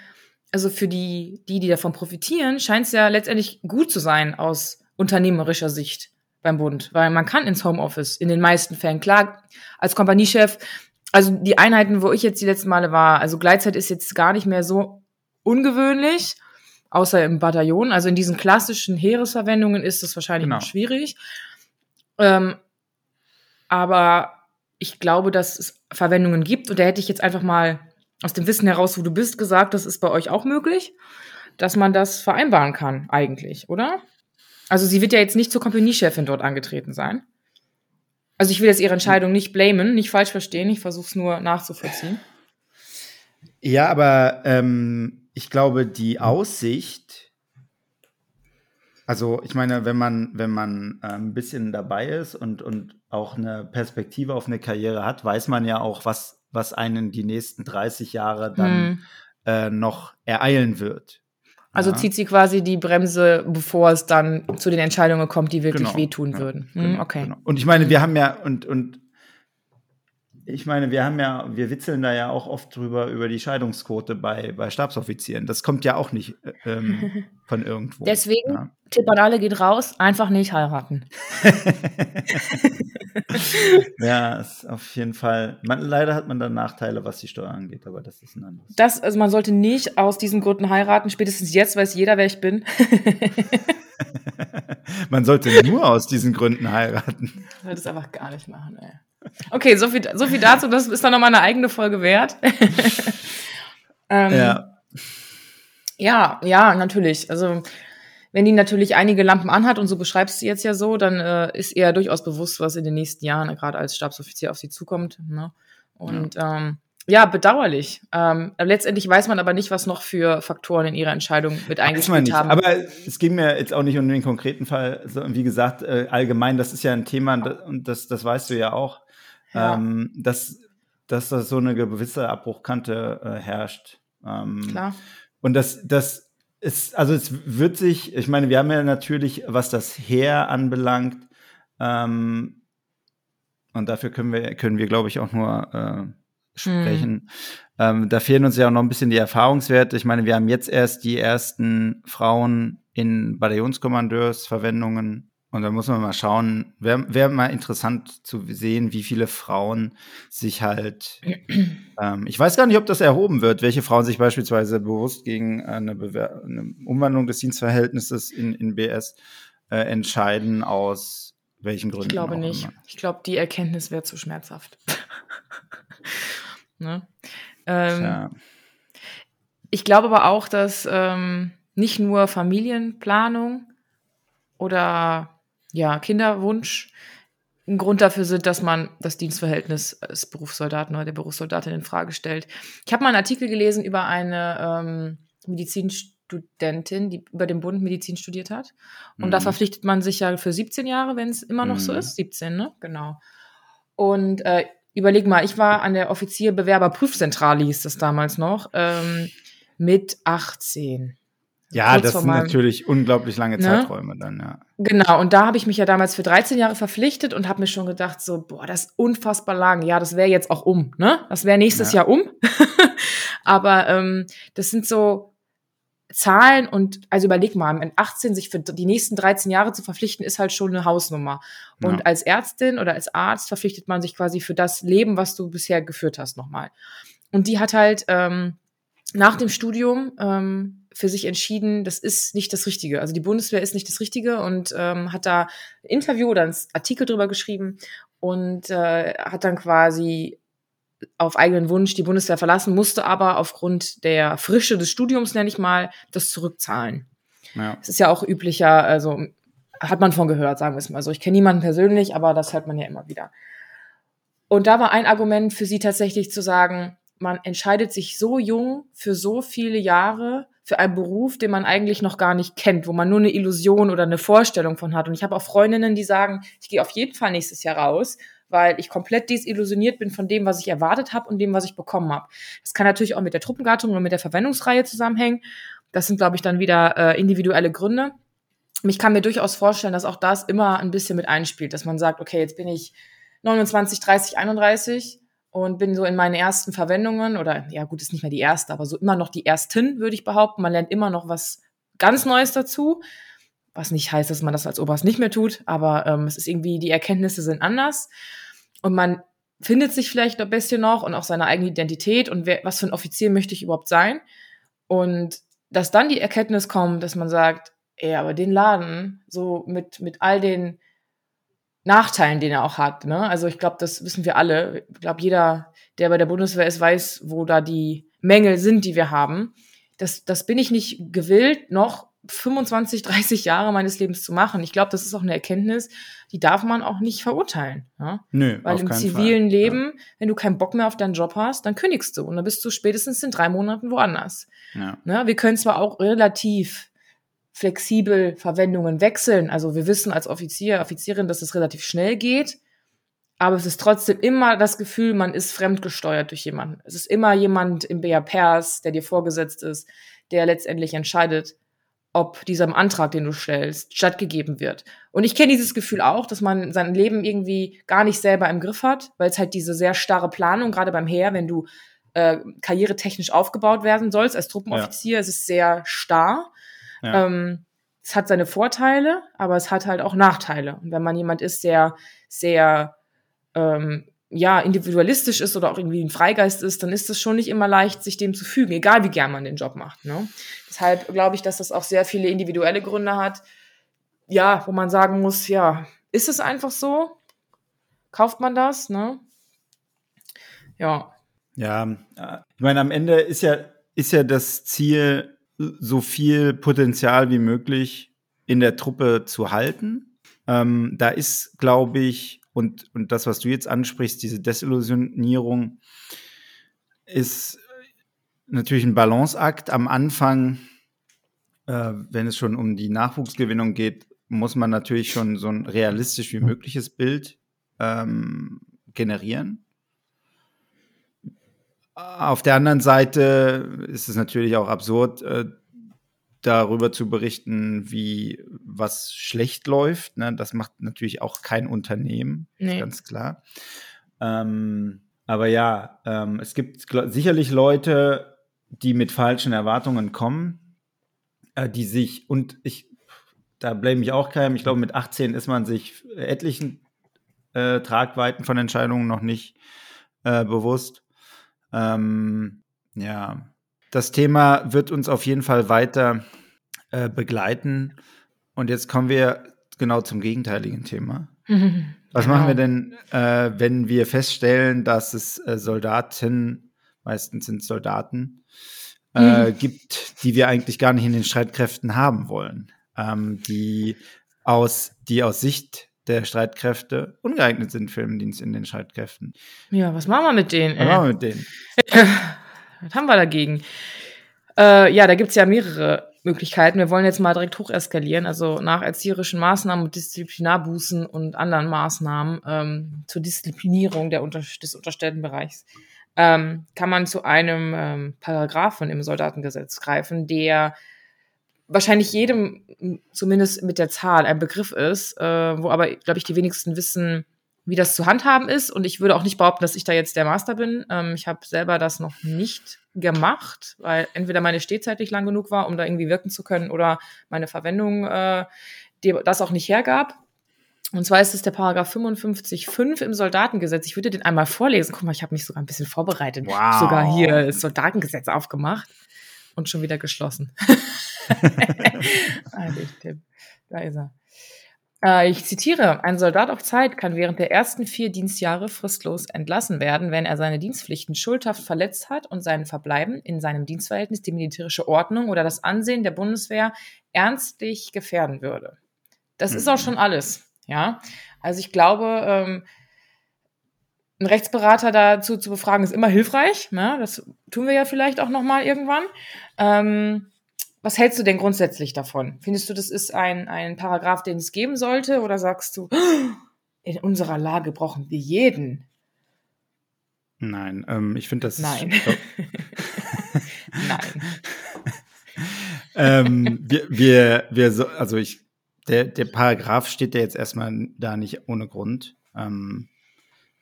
[0.52, 4.80] also für die, die, die davon profitieren, scheint es ja letztendlich gut zu sein aus
[4.96, 6.15] unternehmerischer Sicht
[6.46, 6.90] beim Bund.
[6.94, 9.02] Weil man kann ins Homeoffice in den meisten Fällen.
[9.02, 9.44] Klar,
[9.80, 10.58] als Kompaniechef,
[11.12, 14.32] also die Einheiten, wo ich jetzt die letzten Male war, also Gleitzeit ist jetzt gar
[14.32, 15.02] nicht mehr so
[15.44, 16.36] ungewöhnlich,
[16.90, 17.92] außer im Bataillon.
[17.92, 20.58] Also in diesen klassischen Heeresverwendungen ist das wahrscheinlich Genau.
[20.58, 21.18] noch schwierig.
[22.18, 22.56] Ähm,
[23.68, 24.32] Aber
[24.78, 26.70] ich glaube, dass es Verwendungen gibt.
[26.70, 27.80] Und da hätte ich jetzt einfach mal
[28.22, 30.94] aus dem Wissen heraus, wo du bist, gesagt, das ist bei euch auch möglich,
[31.58, 34.02] dass man das vereinbaren kann, eigentlich, oder?
[34.70, 37.24] Also sie wird ja jetzt nicht zur Kompaniechefin dort angetreten sein.
[38.38, 41.40] Also ich will jetzt ihre Entscheidung nicht blamen, nicht falsch verstehen, ich versuche es nur
[41.40, 42.20] nachzuvollziehen.
[43.62, 47.32] Ja, aber ähm, ich glaube, die Aussicht,
[49.06, 53.38] also ich meine, wenn man, wenn man äh, ein bisschen dabei ist und, und auch
[53.38, 57.64] eine Perspektive auf eine Karriere hat, weiß man ja auch, was, was einen die nächsten
[57.64, 59.02] 30 Jahre dann hm.
[59.46, 61.22] äh, noch ereilen wird.
[61.76, 61.98] Also ja.
[61.98, 65.98] zieht sie quasi die Bremse, bevor es dann zu den Entscheidungen kommt, die wirklich genau.
[65.98, 66.40] wehtun ja.
[66.40, 66.70] würden.
[66.74, 67.02] Hm, genau.
[67.02, 67.24] okay.
[67.24, 67.38] Genau.
[67.44, 69.00] Und ich meine, wir haben ja, und, und
[70.48, 74.14] ich meine, wir haben ja, wir witzeln da ja auch oft drüber über die Scheidungsquote
[74.14, 75.48] bei, bei Stabsoffizieren.
[75.48, 78.06] Das kommt ja auch nicht äh, ähm, von irgendwo.
[78.06, 78.70] Deswegen, ja.
[78.92, 81.06] Tipp an alle geht raus, einfach nicht heiraten.
[84.00, 85.60] ja, ist auf jeden Fall.
[85.64, 88.76] Man, leider hat man da Nachteile, was die Steuer angeht, aber das ist ein anderes.
[88.76, 91.10] Das, also man sollte nicht aus diesen Gründen heiraten.
[91.10, 92.66] Spätestens jetzt weiß jeder, wer ich bin.
[95.10, 97.26] man sollte nur aus diesen Gründen heiraten.
[97.26, 98.92] Ich sollte es einfach gar nicht machen, ey.
[99.52, 100.68] Okay, so viel, so viel dazu.
[100.68, 102.38] Das ist dann nochmal eine eigene Folge wert.
[104.10, 104.80] ähm, ja.
[105.98, 107.30] Ja, ja, natürlich.
[107.30, 107.64] Also,
[108.32, 111.58] wenn die natürlich einige Lampen anhat und so beschreibst du jetzt ja so, dann äh,
[111.58, 115.20] ist ihr durchaus bewusst, was in den nächsten Jahren gerade als Stabsoffizier auf sie zukommt.
[115.28, 115.52] Ne?
[115.94, 116.58] Und ja.
[116.58, 118.02] Ähm, ja, bedauerlich.
[118.12, 122.34] Ähm, letztendlich weiß man aber nicht, was noch für Faktoren in ihrer Entscheidung mit eingespielt
[122.34, 122.50] haben.
[122.50, 122.64] Aber
[123.06, 125.02] es ging mir jetzt auch nicht um den konkreten Fall.
[125.06, 127.36] Wie gesagt, äh, allgemein, das ist ja ein Thema
[127.68, 129.02] und das, das weißt du ja auch
[129.56, 129.76] ja.
[129.76, 130.60] ähm, dass,
[131.08, 134.00] dass da so eine gewisse Abbruchkante äh, herrscht.
[134.26, 134.96] Ähm, Klar.
[135.42, 139.70] Und das, das ist, also es wird sich, ich meine, wir haben ja natürlich, was
[139.70, 141.18] das Heer anbelangt,
[141.80, 142.62] ähm,
[143.74, 146.06] und dafür können wir, können wir, glaube ich, auch nur äh,
[146.58, 147.12] sprechen.
[147.12, 147.28] Mhm.
[147.78, 149.98] Ähm, da fehlen uns ja auch noch ein bisschen die Erfahrungswerte.
[149.98, 156.02] Ich meine, wir haben jetzt erst die ersten Frauen in Bataillonskommandeursverwendungen und da muss man
[156.02, 159.98] mal schauen, wäre wär mal interessant zu sehen, wie viele Frauen
[160.30, 161.22] sich halt,
[162.02, 165.66] ähm, ich weiß gar nicht, ob das erhoben wird, welche Frauen sich beispielsweise bewusst gegen
[165.66, 169.16] eine, Bewer eine Umwandlung des Dienstverhältnisses in, in BS
[169.72, 172.08] äh, entscheiden, aus welchen Gründen.
[172.08, 172.66] Ich glaube nicht.
[172.66, 172.74] Immer.
[172.86, 174.78] Ich glaube, die Erkenntnis wäre zu schmerzhaft.
[176.80, 177.08] ne?
[177.66, 178.32] ähm,
[179.70, 183.68] ich glaube aber auch, dass ähm, nicht nur Familienplanung
[184.58, 185.35] oder
[185.76, 186.92] ja, Kinderwunsch
[187.68, 192.12] ein Grund dafür sind, dass man das Dienstverhältnis des Berufssoldaten oder der Berufssoldatin in Frage
[192.12, 192.48] stellt.
[192.86, 198.18] Ich habe mal einen Artikel gelesen über eine ähm, Medizinstudentin, die über den Bund Medizin
[198.18, 198.74] studiert hat.
[199.18, 199.32] Und mhm.
[199.32, 201.80] da verpflichtet man sich ja für 17 Jahre, wenn es immer noch mhm.
[201.80, 202.16] so ist.
[202.16, 202.72] 17, ne?
[202.80, 203.20] Genau.
[203.96, 209.30] Und äh, überleg mal, ich war an der Offizierbewerberprüfzentrale, hieß das damals noch, ähm,
[209.78, 211.18] mit 18.
[211.72, 213.64] Ja, das sind natürlich unglaublich lange ne?
[213.64, 214.60] Zeiträume dann, ja.
[214.78, 217.68] Genau, und da habe ich mich ja damals für 13 Jahre verpflichtet und habe mir
[217.68, 219.82] schon gedacht, so, boah, das ist unfassbar lang.
[219.82, 221.26] Ja, das wäre jetzt auch um, ne?
[221.30, 222.02] Das wäre nächstes ja.
[222.02, 222.30] Jahr um.
[223.44, 225.36] Aber ähm, das sind so
[226.14, 230.26] Zahlen und, also überleg mal, mit 18 sich für die nächsten 13 Jahre zu verpflichten,
[230.26, 231.42] ist halt schon eine Hausnummer.
[231.84, 232.06] Und ja.
[232.06, 235.82] als Ärztin oder als Arzt verpflichtet man sich quasi für das Leben, was du bisher
[235.82, 236.70] geführt hast, nochmal.
[237.32, 238.58] Und die hat halt ähm,
[239.14, 243.02] nach dem Studium ähm, für sich entschieden, das ist nicht das Richtige.
[243.02, 245.42] Also die Bundeswehr ist nicht das Richtige und ähm, hat da
[245.84, 247.78] ein Interview oder einen Artikel drüber geschrieben
[248.22, 250.40] und äh, hat dann quasi
[251.18, 255.58] auf eigenen Wunsch die Bundeswehr verlassen, musste aber aufgrund der Frische des Studiums, nenne ich
[255.58, 257.08] mal, das zurückzahlen.
[257.56, 257.76] Ja.
[257.76, 259.20] Das ist ja auch üblicher, also
[259.82, 261.12] hat man von gehört, sagen wir es mal so.
[261.12, 263.32] Ich kenne niemanden persönlich, aber das hört man ja immer wieder.
[264.48, 268.86] Und da war ein Argument für sie tatsächlich zu sagen, man entscheidet sich so jung
[268.94, 272.92] für so viele Jahre für einen Beruf, den man eigentlich noch gar nicht kennt, wo
[272.92, 275.08] man nur eine Illusion oder eine Vorstellung von hat.
[275.08, 278.18] Und ich habe auch Freundinnen, die sagen, ich gehe auf jeden Fall nächstes Jahr raus,
[278.50, 281.76] weil ich komplett desillusioniert bin von dem, was ich erwartet habe und dem, was ich
[281.76, 282.28] bekommen habe.
[282.64, 285.44] Das kann natürlich auch mit der Truppengattung und mit der Verwendungsreihe zusammenhängen.
[285.92, 288.14] Das sind, glaube ich, dann wieder äh, individuelle Gründe.
[288.82, 292.00] Ich kann mir durchaus vorstellen, dass auch das immer ein bisschen mit einspielt, dass man
[292.00, 292.92] sagt, okay, jetzt bin ich
[293.44, 295.20] 29, 30, 31
[295.56, 298.74] und bin so in meinen ersten Verwendungen oder ja gut, ist nicht mehr die erste,
[298.74, 300.62] aber so immer noch die ersten, würde ich behaupten.
[300.62, 301.62] Man lernt immer noch was
[301.98, 303.02] ganz Neues dazu,
[303.74, 306.48] was nicht heißt, dass man das als Oberst nicht mehr tut, aber ähm, es ist
[306.48, 308.10] irgendwie, die Erkenntnisse sind anders
[308.82, 309.22] und man
[309.62, 312.88] findet sich vielleicht ein bisschen noch und auch seine eigene Identität und wer, was für
[312.88, 314.20] ein Offizier möchte ich überhaupt sein
[314.88, 315.40] und
[315.70, 320.18] dass dann die Erkenntnis kommt, dass man sagt, ey, aber den Laden so mit, mit
[320.20, 320.80] all den
[321.86, 323.06] Nachteilen, den er auch hat.
[323.06, 323.18] Ne?
[323.18, 324.86] Also ich glaube, das wissen wir alle.
[324.94, 328.96] Ich glaube, jeder, der bei der Bundeswehr ist, weiß, wo da die Mängel sind, die
[328.96, 329.54] wir haben.
[329.98, 334.64] Das, das bin ich nicht gewillt, noch 25, 30 Jahre meines Lebens zu machen.
[334.64, 335.90] Ich glaube, das ist auch eine Erkenntnis,
[336.32, 337.86] die darf man auch nicht verurteilen.
[338.00, 338.26] Ja?
[338.32, 339.60] Nö, Weil im zivilen Fall.
[339.60, 340.04] Leben, ja.
[340.18, 342.66] wenn du keinen Bock mehr auf deinen Job hast, dann kündigst du und dann bist
[342.66, 344.48] du spätestens in drei Monaten woanders.
[344.74, 344.98] Ja.
[345.06, 345.22] Ne?
[345.26, 346.90] Wir können zwar auch relativ
[347.56, 349.50] flexibel Verwendungen wechseln.
[349.50, 352.58] Also wir wissen als Offizier, Offizierin, dass es relativ schnell geht.
[353.38, 356.82] Aber es ist trotzdem immer das Gefühl, man ist fremdgesteuert durch jemanden.
[356.84, 359.88] Es ist immer jemand im BAPers, der dir vorgesetzt ist,
[360.32, 361.56] der letztendlich entscheidet,
[362.12, 364.84] ob diesem Antrag, den du stellst, stattgegeben wird.
[365.12, 368.60] Und ich kenne dieses Gefühl auch, dass man sein Leben irgendwie gar nicht selber im
[368.60, 371.68] Griff hat, weil es halt diese sehr starre Planung, gerade beim Heer, wenn du
[372.16, 375.20] äh, karrieretechnisch aufgebaut werden sollst als Truppenoffizier, ja.
[375.20, 376.52] es ist sehr starr.
[377.06, 377.26] Ja.
[377.26, 377.66] Ähm,
[378.04, 380.76] es hat seine Vorteile, aber es hat halt auch Nachteile.
[380.82, 381.96] Und wenn man jemand ist, der
[382.28, 382.96] sehr
[383.56, 387.48] ähm, ja, individualistisch ist oder auch irgendwie ein Freigeist ist, dann ist es schon nicht
[387.48, 390.04] immer leicht, sich dem zu fügen, egal wie gern man den Job macht.
[390.04, 390.28] Ne?
[390.70, 393.42] Deshalb glaube ich, dass das auch sehr viele individuelle Gründe hat,
[394.28, 397.18] ja, wo man sagen muss, ja, ist es einfach so?
[398.12, 399.20] Kauft man das, ne?
[400.78, 401.14] Ja.
[401.56, 401.88] Ja,
[402.56, 403.58] ich meine, am Ende ist ja,
[403.94, 408.14] ist ja das Ziel, so viel Potenzial wie möglich
[408.46, 410.18] in der Truppe zu halten.
[410.48, 415.80] Ähm, da ist, glaube ich, und, und das, was du jetzt ansprichst, diese Desillusionierung,
[417.06, 417.60] ist
[418.48, 419.70] natürlich ein Balanceakt.
[419.70, 420.60] Am Anfang,
[421.66, 426.34] äh, wenn es schon um die Nachwuchsgewinnung geht, muss man natürlich schon so ein realistisch
[426.34, 427.38] wie mögliches Bild
[427.80, 428.62] ähm,
[428.94, 429.65] generieren.
[431.96, 435.46] Auf der anderen Seite ist es natürlich auch absurd, äh,
[436.42, 440.18] darüber zu berichten, wie was schlecht läuft.
[440.18, 440.36] Ne?
[440.36, 442.80] Das macht natürlich auch kein Unternehmen, nee.
[442.80, 443.44] ganz klar.
[444.20, 448.38] Ähm, aber ja, ähm, es gibt sicherlich Leute,
[448.70, 450.78] die mit falschen Erwartungen kommen,
[451.56, 452.90] äh, die sich, und ich,
[453.60, 456.86] da blame ich auch keinem, ich glaube, mit 18 ist man sich etlichen
[457.54, 459.58] äh, Tragweiten von Entscheidungen noch nicht
[460.24, 461.05] äh, bewusst.
[461.76, 462.64] Ähm,
[462.96, 463.54] ja,
[463.92, 466.24] das Thema wird uns auf jeden Fall weiter
[466.92, 467.98] äh, begleiten.
[468.56, 469.44] Und jetzt kommen wir
[469.78, 471.28] genau zum gegenteiligen Thema.
[471.48, 472.38] Was genau.
[472.38, 476.72] machen wir denn, äh, wenn wir feststellen, dass es äh, Soldaten,
[477.04, 478.46] meistens sind Soldaten,
[479.14, 479.58] äh, mhm.
[479.60, 483.98] gibt, die wir eigentlich gar nicht in den Streitkräften haben wollen, ähm, die
[484.46, 489.34] aus, die aus Sicht der Streitkräfte ungeeignet sind für den Dienst in den Streitkräften.
[489.72, 490.78] Ja, was machen wir mit denen?
[490.78, 491.46] Was machen wir mit denen?
[492.82, 493.64] was haben wir dagegen?
[494.58, 496.80] Äh, ja, da gibt es ja mehrere Möglichkeiten.
[496.80, 502.42] Wir wollen jetzt mal direkt hocheskalieren, also nach erzieherischen Maßnahmen und Disziplinarbußen und anderen Maßnahmen
[502.48, 505.66] ähm, zur Disziplinierung unter des unterstellten Bereichs
[506.16, 510.76] ähm, kann man zu einem ähm, Paragraphen im Soldatengesetz greifen, der
[511.68, 512.64] wahrscheinlich jedem,
[513.12, 515.24] zumindest mit der Zahl, ein Begriff ist, äh,
[515.62, 517.26] wo aber, glaube ich, die wenigsten wissen,
[517.66, 518.70] wie das zu handhaben ist.
[518.70, 520.86] Und ich würde auch nicht behaupten, dass ich da jetzt der Master bin.
[520.90, 525.52] Ähm, ich habe selber das noch nicht gemacht, weil entweder meine Stehzeit nicht lang genug
[525.52, 527.00] war, um da irgendwie wirken zu können, oder
[527.30, 528.46] meine Verwendung äh,
[529.06, 530.16] die das auch nicht hergab.
[530.92, 533.86] Und zwar ist es der Paragraph 55.5 im Soldatengesetz.
[533.86, 534.94] Ich würde den einmal vorlesen.
[534.94, 536.46] Guck mal, ich habe mich sogar ein bisschen vorbereitet.
[536.48, 536.80] Wow.
[536.80, 538.88] Sogar hier das Soldatengesetz aufgemacht
[539.56, 540.52] und schon wieder geschlossen.
[543.70, 544.14] da ist er.
[545.06, 549.80] Äh, ich zitiere, ein Soldat auf Zeit kann während der ersten vier Dienstjahre fristlos entlassen
[549.80, 554.32] werden, wenn er seine Dienstpflichten schuldhaft verletzt hat und sein Verbleiben in seinem Dienstverhältnis die
[554.32, 556.74] militärische Ordnung oder das Ansehen der Bundeswehr
[557.14, 558.78] ernstlich gefährden würde.
[559.38, 559.58] Das mhm.
[559.58, 559.84] ist auch mhm.
[559.84, 561.02] schon alles, ja.
[561.42, 562.64] Also ich glaube, ähm,
[564.20, 566.72] einen Rechtsberater dazu zu befragen ist immer hilfreich.
[566.72, 566.98] Ne?
[567.00, 569.04] Das tun wir ja vielleicht auch noch mal irgendwann.
[569.58, 570.32] Ähm,
[570.86, 572.38] was hältst du denn grundsätzlich davon?
[572.42, 575.22] Findest du, das ist ein, ein Paragraph, den es geben sollte?
[575.22, 575.90] Oder sagst du,
[576.84, 578.86] in unserer Lage brauchen wir jeden?
[580.38, 581.58] Nein, ähm, ich finde das.
[581.58, 581.92] Nein.
[583.88, 584.22] Nein.
[585.96, 588.42] ähm, wir, wir, wir so, also ich,
[588.88, 592.16] der, der Paragraph steht ja jetzt erstmal da nicht ohne Grund.
[592.36, 592.90] Ähm,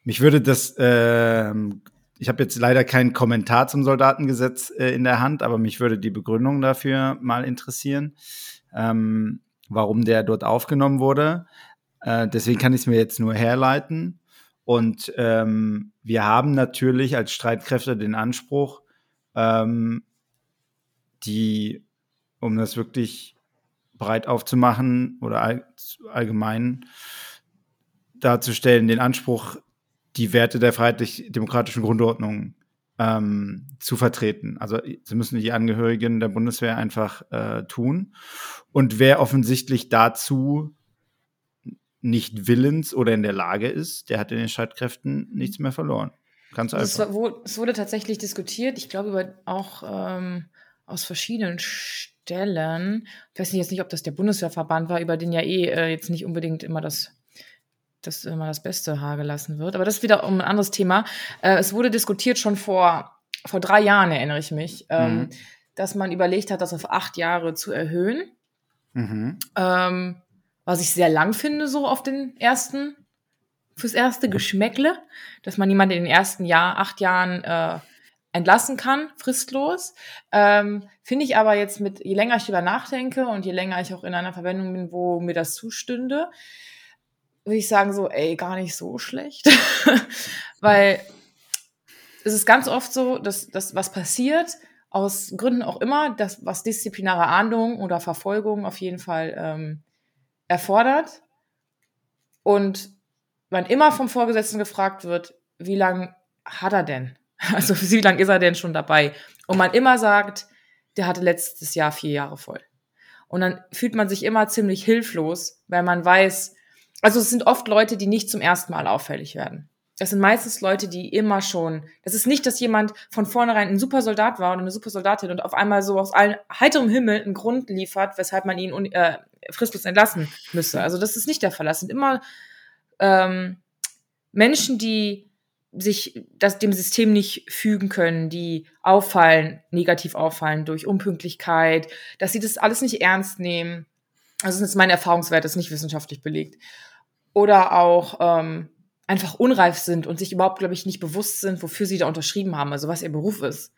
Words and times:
mich 0.04 0.20
würde 0.20 0.42
das 0.42 0.76
ähm, 0.78 1.84
ich 2.24 2.30
habe 2.30 2.42
jetzt 2.42 2.58
leider 2.58 2.86
keinen 2.86 3.12
Kommentar 3.12 3.68
zum 3.68 3.84
Soldatengesetz 3.84 4.72
äh, 4.78 4.96
in 4.96 5.04
der 5.04 5.20
Hand, 5.20 5.44
aber 5.44 5.58
mich 5.58 5.82
würde 5.82 6.00
die 6.00 6.10
Begründung 6.10 6.62
dafür 6.62 7.18
mal 7.20 7.44
interessieren, 7.44 8.16
ähm, 8.74 9.42
warum 9.68 10.06
der 10.06 10.24
dort 10.24 10.46
aufgenommen 10.46 11.02
wurde. 11.02 11.48
Äh, 12.00 12.30
deswegen 12.30 12.60
kann 12.60 12.72
ich 12.72 12.80
es 12.80 12.88
mir 12.88 12.96
jetzt 12.96 13.20
nur 13.20 13.34
herleiten. 13.34 14.22
Und 14.64 15.12
ähm, 15.18 15.92
wir 16.02 16.24
haben 16.24 16.54
natürlich 16.54 17.18
als 17.18 17.34
Streitkräfte 17.34 17.98
den 17.98 18.16
Anspruch, 18.16 18.84
ähm, 19.36 20.04
die, 21.26 21.84
um 22.40 22.56
das 22.56 22.78
wirklich 22.78 23.36
breit 23.96 24.30
aufzumachen 24.30 25.20
oder 25.22 25.42
all, 25.42 25.66
allgemein, 26.10 26.86
darzustellen, 28.14 28.88
den 28.88 29.00
Anspruch, 29.02 29.58
die 30.16 30.34
Werte 30.34 30.60
der 30.60 30.74
freiheitlich-demokratischen 30.74 31.82
Grundordnung 31.84 32.56
ähm, 33.00 33.70
zu 33.80 33.98
vertreten. 33.98 34.58
Also 34.60 34.80
sie 35.04 35.16
müssen 35.16 35.40
die 35.40 35.52
Angehörigen 35.52 36.20
der 36.20 36.30
Bundeswehr 36.30 36.78
einfach 36.78 37.24
äh, 37.32 37.64
tun. 37.64 38.16
Und 38.72 39.00
wer 39.00 39.20
offensichtlich 39.20 39.90
dazu 39.90 40.76
nicht 42.02 42.48
willens 42.48 42.94
oder 42.94 43.14
in 43.14 43.24
der 43.24 43.34
Lage 43.34 43.70
ist, 43.70 44.10
der 44.10 44.20
hat 44.20 44.32
in 44.32 44.38
den 44.38 44.50
Streitkräften 44.50 45.30
nichts 45.34 45.58
mehr 45.58 45.72
verloren. 45.72 46.12
Ganz 46.54 46.74
einfach. 46.74 46.86
Es, 46.86 47.42
es 47.46 47.58
wurde 47.58 47.74
tatsächlich 47.74 48.18
diskutiert, 48.20 48.78
ich 48.78 48.90
glaube 48.90 49.10
über 49.10 49.34
auch 49.46 49.84
ähm, 49.86 50.46
aus 50.86 51.04
verschiedenen 51.04 51.58
Stellen. 51.60 53.08
Ich 53.34 53.40
weiß 53.40 53.54
nicht 53.54 53.62
jetzt 53.62 53.72
nicht, 53.72 53.82
ob 53.82 53.90
das 53.90 54.04
der 54.04 54.12
Bundeswehrverband 54.12 54.90
war, 54.90 55.02
über 55.02 55.18
den 55.18 55.32
ja 55.32 55.42
eh 55.42 55.66
äh, 55.66 55.88
jetzt 55.88 56.10
nicht 56.10 56.26
unbedingt 56.26 56.62
immer 56.62 56.82
das 56.82 57.12
das 58.08 58.26
immer 58.26 58.48
das 58.48 58.64
beste 58.64 59.02
Haar 59.02 59.18
gelassen 59.18 59.60
wird. 59.60 59.76
Aber 59.76 59.86
das 59.86 59.98
ist 59.98 60.04
wieder 60.04 60.24
um 60.24 60.36
ein 60.36 60.42
anderes 60.42 60.72
Thema. 60.72 61.06
Äh, 61.42 61.58
es 61.58 61.74
wurde 61.74 61.90
diskutiert 61.90 62.38
schon 62.38 62.56
vor, 62.56 63.12
vor 63.46 63.60
drei 63.60 63.82
Jahren, 63.82 64.12
erinnere 64.12 64.40
ich 64.40 64.52
mich, 64.52 64.86
ähm, 64.90 65.16
mhm. 65.16 65.30
dass 65.76 65.96
man 65.96 66.12
überlegt 66.12 66.52
hat, 66.52 66.62
das 66.62 66.74
auf 66.74 66.92
acht 66.92 67.18
Jahre 67.18 67.54
zu 67.54 67.72
erhöhen. 67.72 68.32
Mhm. 68.94 69.40
Ähm, 69.56 70.22
was 70.66 70.82
ich 70.82 70.92
sehr 70.92 71.10
lang 71.10 71.34
finde, 71.34 71.68
so 71.68 71.88
auf 71.88 72.04
den 72.04 72.38
ersten, 72.40 72.96
fürs 73.76 73.94
erste 73.94 74.30
Geschmäckle, 74.30 74.98
dass 75.42 75.58
man 75.58 75.70
jemanden 75.70 75.98
in 75.98 76.04
den 76.04 76.12
ersten 76.12 76.46
Jahr, 76.46 76.78
acht 76.78 77.02
Jahren 77.02 77.44
äh, 77.44 77.80
entlassen 78.32 78.78
kann, 78.78 79.10
fristlos. 79.18 79.94
Ähm, 80.32 80.88
finde 81.04 81.26
ich 81.26 81.38
aber 81.38 81.54
jetzt 81.54 81.80
mit, 81.80 82.04
je 82.04 82.16
länger 82.16 82.38
ich 82.38 82.44
darüber 82.44 82.62
nachdenke 82.62 83.28
und 83.28 83.46
je 83.46 83.52
länger 83.52 83.80
ich 83.82 83.94
auch 83.94 84.04
in 84.04 84.14
einer 84.14 84.34
Verwendung 84.34 84.74
bin, 84.74 84.92
wo 84.92 85.20
mir 85.20 85.34
das 85.34 85.54
zustünde, 85.56 86.30
würde 87.46 87.58
ich 87.58 87.68
sagen, 87.68 87.94
so, 87.94 88.10
ey, 88.10 88.36
gar 88.36 88.56
nicht 88.56 88.76
so 88.76 88.98
schlecht. 88.98 89.50
Weil 90.62 91.02
es 92.24 92.34
ist 92.34 92.46
ganz 92.46 92.68
oft 92.68 92.94
so, 92.94 93.18
dass, 93.18 93.48
dass 93.48 93.76
was 93.76 93.92
passiert, 93.92 94.52
aus 94.90 95.34
Gründen 95.36 95.64
auch 95.64 95.82
immer, 95.82 96.16
dass 96.16 96.46
was 96.46 96.64
disziplinare 96.64 97.26
Ahndung 97.26 97.80
oder 97.80 98.00
Verfolgung 98.00 98.66
auf 98.66 98.78
jeden 98.78 99.00
Fall 99.00 99.34
ähm, 99.38 99.84
erfordert. 100.48 101.24
Und 102.44 102.92
man 103.50 103.66
immer 103.66 103.92
vom 103.92 104.08
Vorgesetzten 104.08 104.60
gefragt 104.60 105.04
wird, 105.04 105.34
wie 105.58 105.76
lange 105.76 106.16
hat 106.46 106.74
er 106.74 106.84
denn? 106.84 107.18
Also 107.54 107.76
wie 107.92 108.00
lange 108.00 108.22
ist 108.22 108.30
er 108.30 108.40
denn 108.40 108.56
schon 108.56 108.72
dabei? 108.72 109.12
Und 109.48 109.58
man 109.58 109.74
immer 109.74 109.98
sagt, 109.98 110.48
der 110.96 111.08
hatte 111.08 111.20
letztes 111.20 111.76
Jahr 111.76 111.92
vier 111.92 112.12
Jahre 112.12 112.38
voll. 112.38 112.62
Und 113.28 113.42
dann 113.42 113.62
fühlt 113.74 113.96
man 113.96 114.08
sich 114.08 114.24
immer 114.24 114.48
ziemlich 114.48 114.86
hilflos, 114.86 115.62
weil 115.68 115.84
man 115.84 116.06
weiß, 116.06 116.56
also 117.04 117.20
es 117.20 117.30
sind 117.30 117.46
oft 117.46 117.68
Leute, 117.68 117.98
die 117.98 118.08
nicht 118.08 118.30
zum 118.30 118.42
ersten 118.42 118.72
Mal 118.72 118.88
auffällig 118.88 119.36
werden. 119.36 119.70
Das 120.00 120.10
sind 120.10 120.20
meistens 120.20 120.62
Leute, 120.62 120.88
die 120.88 121.10
immer 121.10 121.42
schon, 121.42 121.84
das 122.04 122.16
ist 122.16 122.26
nicht, 122.26 122.46
dass 122.46 122.60
jemand 122.60 122.94
von 123.12 123.26
vornherein 123.26 123.68
ein 123.68 123.78
super 123.78 124.02
Soldat 124.02 124.40
war 124.40 124.54
oder 124.54 124.62
eine 124.62 124.72
super 124.72 124.90
Soldatin 124.90 125.30
und 125.30 125.44
auf 125.44 125.54
einmal 125.54 125.84
so 125.84 126.00
aus 126.00 126.14
allen, 126.14 126.36
heiterem 126.52 126.90
Himmel 126.90 127.22
einen 127.22 127.34
Grund 127.36 127.70
liefert, 127.70 128.18
weshalb 128.18 128.46
man 128.46 128.58
ihn 128.58 128.74
äh, 128.94 129.18
fristlos 129.52 129.86
entlassen 129.86 130.30
müsse. 130.54 130.82
Also 130.82 130.98
das 130.98 131.16
ist 131.16 131.28
nicht 131.28 131.44
der 131.44 131.52
Fall. 131.52 131.66
Das 131.66 131.82
sind 131.82 131.92
immer 131.92 132.22
ähm, 133.00 133.58
Menschen, 134.32 134.80
die 134.80 135.30
sich 135.74 136.24
das, 136.40 136.58
dem 136.58 136.72
System 136.72 137.12
nicht 137.12 137.52
fügen 137.52 137.90
können, 137.90 138.30
die 138.30 138.66
auffallen, 138.82 139.62
negativ 139.72 140.16
auffallen 140.16 140.66
durch 140.66 140.88
Unpünktlichkeit, 140.88 141.88
dass 142.18 142.32
sie 142.32 142.40
das 142.40 142.58
alles 142.58 142.82
nicht 142.82 143.02
ernst 143.02 143.40
nehmen. 143.40 143.88
Also 144.42 144.60
das 144.60 144.70
ist 144.70 144.76
mein 144.76 144.90
Erfahrungswert, 144.90 145.44
das 145.44 145.52
ist 145.52 145.58
nicht 145.58 145.72
wissenschaftlich 145.72 146.22
belegt 146.22 146.56
oder 147.34 147.74
auch 147.74 148.18
ähm, 148.20 148.70
einfach 149.08 149.36
unreif 149.36 149.78
sind 149.78 150.08
und 150.08 150.20
sich 150.20 150.32
überhaupt, 150.32 150.60
glaube 150.60 150.74
ich, 150.74 150.86
nicht 150.86 151.00
bewusst 151.00 151.42
sind, 151.42 151.62
wofür 151.62 151.86
sie 151.86 151.98
da 151.98 152.08
unterschrieben 152.08 152.56
haben, 152.56 152.72
also 152.72 152.88
was 152.88 153.04
ihr 153.04 153.12
Beruf 153.12 153.42
ist. 153.42 153.74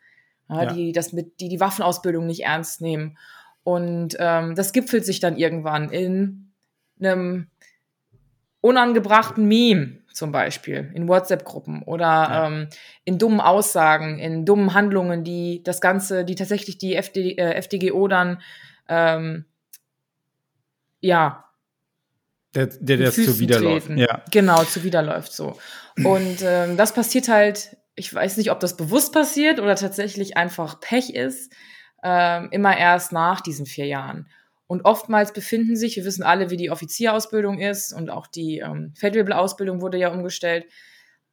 Ja, 0.48 0.62
ja. 0.62 0.72
Die, 0.72 0.92
das 0.92 1.12
mit, 1.12 1.40
die 1.40 1.48
die 1.48 1.60
Waffenausbildung 1.60 2.26
nicht 2.26 2.44
ernst 2.44 2.80
nehmen. 2.80 3.18
Und 3.64 4.16
ähm, 4.20 4.54
das 4.54 4.72
gipfelt 4.72 5.04
sich 5.04 5.18
dann 5.18 5.36
irgendwann 5.36 5.90
in 5.90 6.52
einem 7.00 7.48
unangebrachten 8.60 9.46
Meme 9.46 9.98
zum 10.12 10.32
Beispiel, 10.32 10.90
in 10.94 11.08
WhatsApp-Gruppen 11.08 11.82
oder 11.82 12.06
ja. 12.06 12.46
ähm, 12.46 12.68
in 13.04 13.18
dummen 13.18 13.40
Aussagen, 13.40 14.18
in 14.18 14.46
dummen 14.46 14.72
Handlungen, 14.72 15.24
die 15.24 15.62
das 15.62 15.80
Ganze, 15.80 16.24
die 16.24 16.36
tatsächlich 16.36 16.78
die 16.78 16.94
FD, 16.94 17.32
äh, 17.32 17.54
FDGO 17.54 18.08
dann 18.08 18.40
ähm, 18.88 19.44
ja 21.00 21.45
der, 22.54 22.66
der 22.66 22.96
das 22.98 23.16
zuwiderläuft. 23.16 23.90
Ja. 23.90 24.22
Genau, 24.30 24.64
zuwiderläuft 24.64 25.32
so. 25.32 25.58
Und 26.02 26.38
ähm, 26.42 26.76
das 26.76 26.92
passiert 26.92 27.28
halt, 27.28 27.76
ich 27.94 28.12
weiß 28.12 28.36
nicht, 28.36 28.50
ob 28.50 28.60
das 28.60 28.76
bewusst 28.76 29.12
passiert 29.12 29.58
oder 29.58 29.76
tatsächlich 29.76 30.36
einfach 30.36 30.80
Pech 30.80 31.10
ist, 31.10 31.52
ähm, 32.02 32.48
immer 32.50 32.76
erst 32.76 33.12
nach 33.12 33.40
diesen 33.40 33.66
vier 33.66 33.86
Jahren. 33.86 34.28
Und 34.66 34.84
oftmals 34.84 35.32
befinden 35.32 35.76
sich, 35.76 35.96
wir 35.96 36.04
wissen 36.04 36.22
alle, 36.24 36.50
wie 36.50 36.56
die 36.56 36.70
Offizierausbildung 36.70 37.58
ist 37.60 37.92
und 37.92 38.10
auch 38.10 38.26
die 38.26 38.58
ähm, 38.58 38.92
Feldwebel-Ausbildung 38.96 39.80
wurde 39.80 39.98
ja 39.98 40.12
umgestellt, 40.12 40.66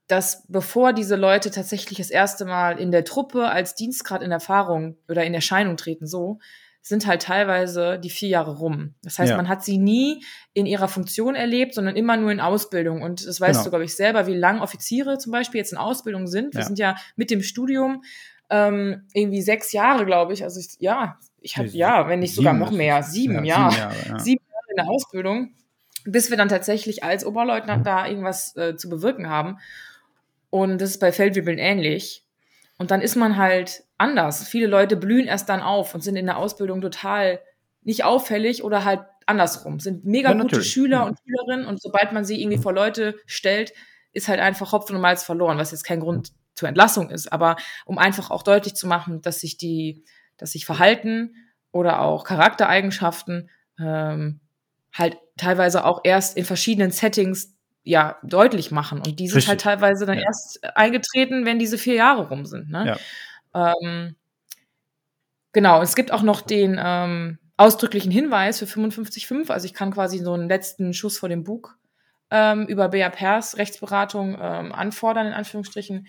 dass 0.07 0.45
bevor 0.47 0.93
diese 0.93 1.15
Leute 1.15 1.49
tatsächlich 1.49 1.97
das 1.97 2.09
erste 2.11 2.45
Mal 2.45 2.79
in 2.79 2.91
der 2.91 3.05
Truppe 3.05 3.47
als 3.47 3.73
Dienstgrad 3.75 4.21
in 4.21 4.31
Erfahrung 4.31 4.97
oder 5.07 5.23
in 5.23 5.33
Erscheinung 5.33 5.77
treten, 5.77 6.05
so, 6.05 6.39
sind 6.85 7.07
halt 7.07 7.21
teilweise 7.21 7.97
die 7.97 8.09
vier 8.09 8.27
Jahre 8.27 8.57
rum. 8.57 8.93
Das 9.03 9.17
heißt, 9.17 9.31
ja. 9.31 9.37
man 9.37 9.47
hat 9.47 9.63
sie 9.63 9.77
nie 9.77 10.23
in 10.53 10.65
ihrer 10.65 10.89
Funktion 10.89 11.33
erlebt, 11.33 11.73
sondern 11.73 11.95
immer 11.95 12.17
nur 12.17 12.29
in 12.29 12.41
Ausbildung. 12.41 13.01
Und 13.01 13.25
das 13.25 13.39
weißt 13.39 13.53
genau. 13.53 13.63
du, 13.63 13.69
glaube 13.69 13.85
ich, 13.85 13.95
selber, 13.95 14.27
wie 14.27 14.35
lang 14.35 14.59
Offiziere 14.59 15.17
zum 15.17 15.31
Beispiel 15.31 15.59
jetzt 15.59 15.71
in 15.71 15.77
Ausbildung 15.77 16.27
sind. 16.27 16.53
Wir 16.53 16.59
ja. 16.59 16.65
sind 16.67 16.77
ja 16.77 16.95
mit 17.15 17.31
dem 17.31 17.41
Studium 17.41 18.03
ähm, 18.49 19.07
irgendwie 19.13 19.41
sechs 19.41 19.71
Jahre, 19.71 20.05
glaube 20.05 20.33
ich. 20.33 20.43
Also 20.43 20.59
ich, 20.59 20.75
ja, 20.79 21.17
ich 21.39 21.57
habe 21.57 21.69
ja, 21.69 22.09
wenn 22.09 22.19
nicht 22.19 22.35
sogar 22.35 22.53
noch 22.53 22.71
mehr, 22.71 23.01
sieben, 23.01 23.45
ja, 23.45 23.71
sieben 23.71 23.81
Jahre, 23.81 23.95
ja. 24.09 24.19
sieben 24.19 24.43
Jahre 24.45 24.65
in 24.69 24.75
der 24.75 24.89
Ausbildung, 24.89 25.53
bis 26.03 26.31
wir 26.31 26.37
dann 26.37 26.49
tatsächlich 26.49 27.01
als 27.01 27.25
Oberleutnant 27.25 27.87
da 27.87 28.05
irgendwas 28.05 28.57
äh, 28.57 28.75
zu 28.75 28.89
bewirken 28.89 29.29
haben. 29.29 29.57
Und 30.49 30.81
das 30.81 30.89
ist 30.89 30.99
bei 30.99 31.13
Feldwebeln 31.13 31.59
ähnlich. 31.59 32.25
Und 32.77 32.91
dann 32.91 32.99
ist 32.99 33.15
man 33.15 33.37
halt 33.37 33.82
anders. 34.03 34.47
Viele 34.47 34.67
Leute 34.67 34.95
blühen 34.97 35.27
erst 35.27 35.49
dann 35.49 35.61
auf 35.61 35.95
und 35.95 36.01
sind 36.01 36.15
in 36.15 36.25
der 36.25 36.37
Ausbildung 36.37 36.81
total 36.81 37.39
nicht 37.81 38.03
auffällig 38.03 38.63
oder 38.63 38.85
halt 38.85 39.01
andersrum, 39.25 39.79
sind 39.79 40.05
mega 40.05 40.31
ja, 40.31 40.41
gute 40.41 40.63
Schüler 40.63 40.97
ja. 40.97 41.03
und 41.03 41.17
Schülerinnen 41.19 41.65
und 41.65 41.81
sobald 41.81 42.11
man 42.11 42.25
sie 42.25 42.41
irgendwie 42.41 42.61
vor 42.61 42.73
Leute 42.73 43.15
stellt, 43.25 43.73
ist 44.11 44.27
halt 44.27 44.39
einfach 44.39 44.71
Hopfen 44.71 44.95
und 44.95 45.01
Malz 45.01 45.23
verloren, 45.23 45.57
was 45.57 45.71
jetzt 45.71 45.83
kein 45.83 45.99
Grund 45.99 46.31
zur 46.55 46.67
Entlassung 46.67 47.09
ist, 47.09 47.31
aber 47.31 47.55
um 47.85 47.97
einfach 47.97 48.29
auch 48.31 48.43
deutlich 48.43 48.75
zu 48.75 48.85
machen, 48.87 49.21
dass 49.21 49.39
sich 49.39 49.57
die, 49.57 50.03
dass 50.37 50.51
sich 50.51 50.65
Verhalten 50.65 51.35
oder 51.71 52.01
auch 52.01 52.23
Charaktereigenschaften 52.23 53.49
ähm, 53.79 54.39
halt 54.93 55.17
teilweise 55.37 55.85
auch 55.85 56.01
erst 56.03 56.37
in 56.37 56.45
verschiedenen 56.45 56.91
Settings 56.91 57.55
ja 57.83 58.17
deutlich 58.23 58.71
machen 58.71 58.99
und 58.99 59.19
die 59.19 59.27
sind 59.27 59.47
halt 59.47 59.49
Richtig. 59.49 59.49
halt 59.49 59.61
teilweise 59.61 60.05
dann 60.05 60.17
ja. 60.17 60.25
erst 60.25 60.63
eingetreten, 60.75 61.45
wenn 61.45 61.59
diese 61.59 61.77
vier 61.77 61.95
Jahre 61.95 62.29
rum 62.29 62.45
sind. 62.45 62.69
Ne? 62.69 62.97
Ähm, 63.53 64.15
genau, 65.51 65.81
es 65.81 65.95
gibt 65.95 66.11
auch 66.11 66.23
noch 66.23 66.41
den 66.41 66.79
ähm, 66.81 67.39
ausdrücklichen 67.57 68.11
Hinweis 68.11 68.59
für 68.59 68.65
55.5. 68.65 69.51
Also 69.51 69.65
ich 69.65 69.73
kann 69.73 69.91
quasi 69.91 70.19
so 70.19 70.33
einen 70.33 70.49
letzten 70.49 70.93
Schuss 70.93 71.17
vor 71.17 71.29
dem 71.29 71.43
Bug 71.43 71.77
ähm, 72.31 72.65
über 72.67 72.89
BAPers 72.89 73.57
Rechtsberatung 73.57 74.37
ähm, 74.39 74.71
anfordern, 74.71 75.27
in 75.27 75.33
Anführungsstrichen, 75.33 76.07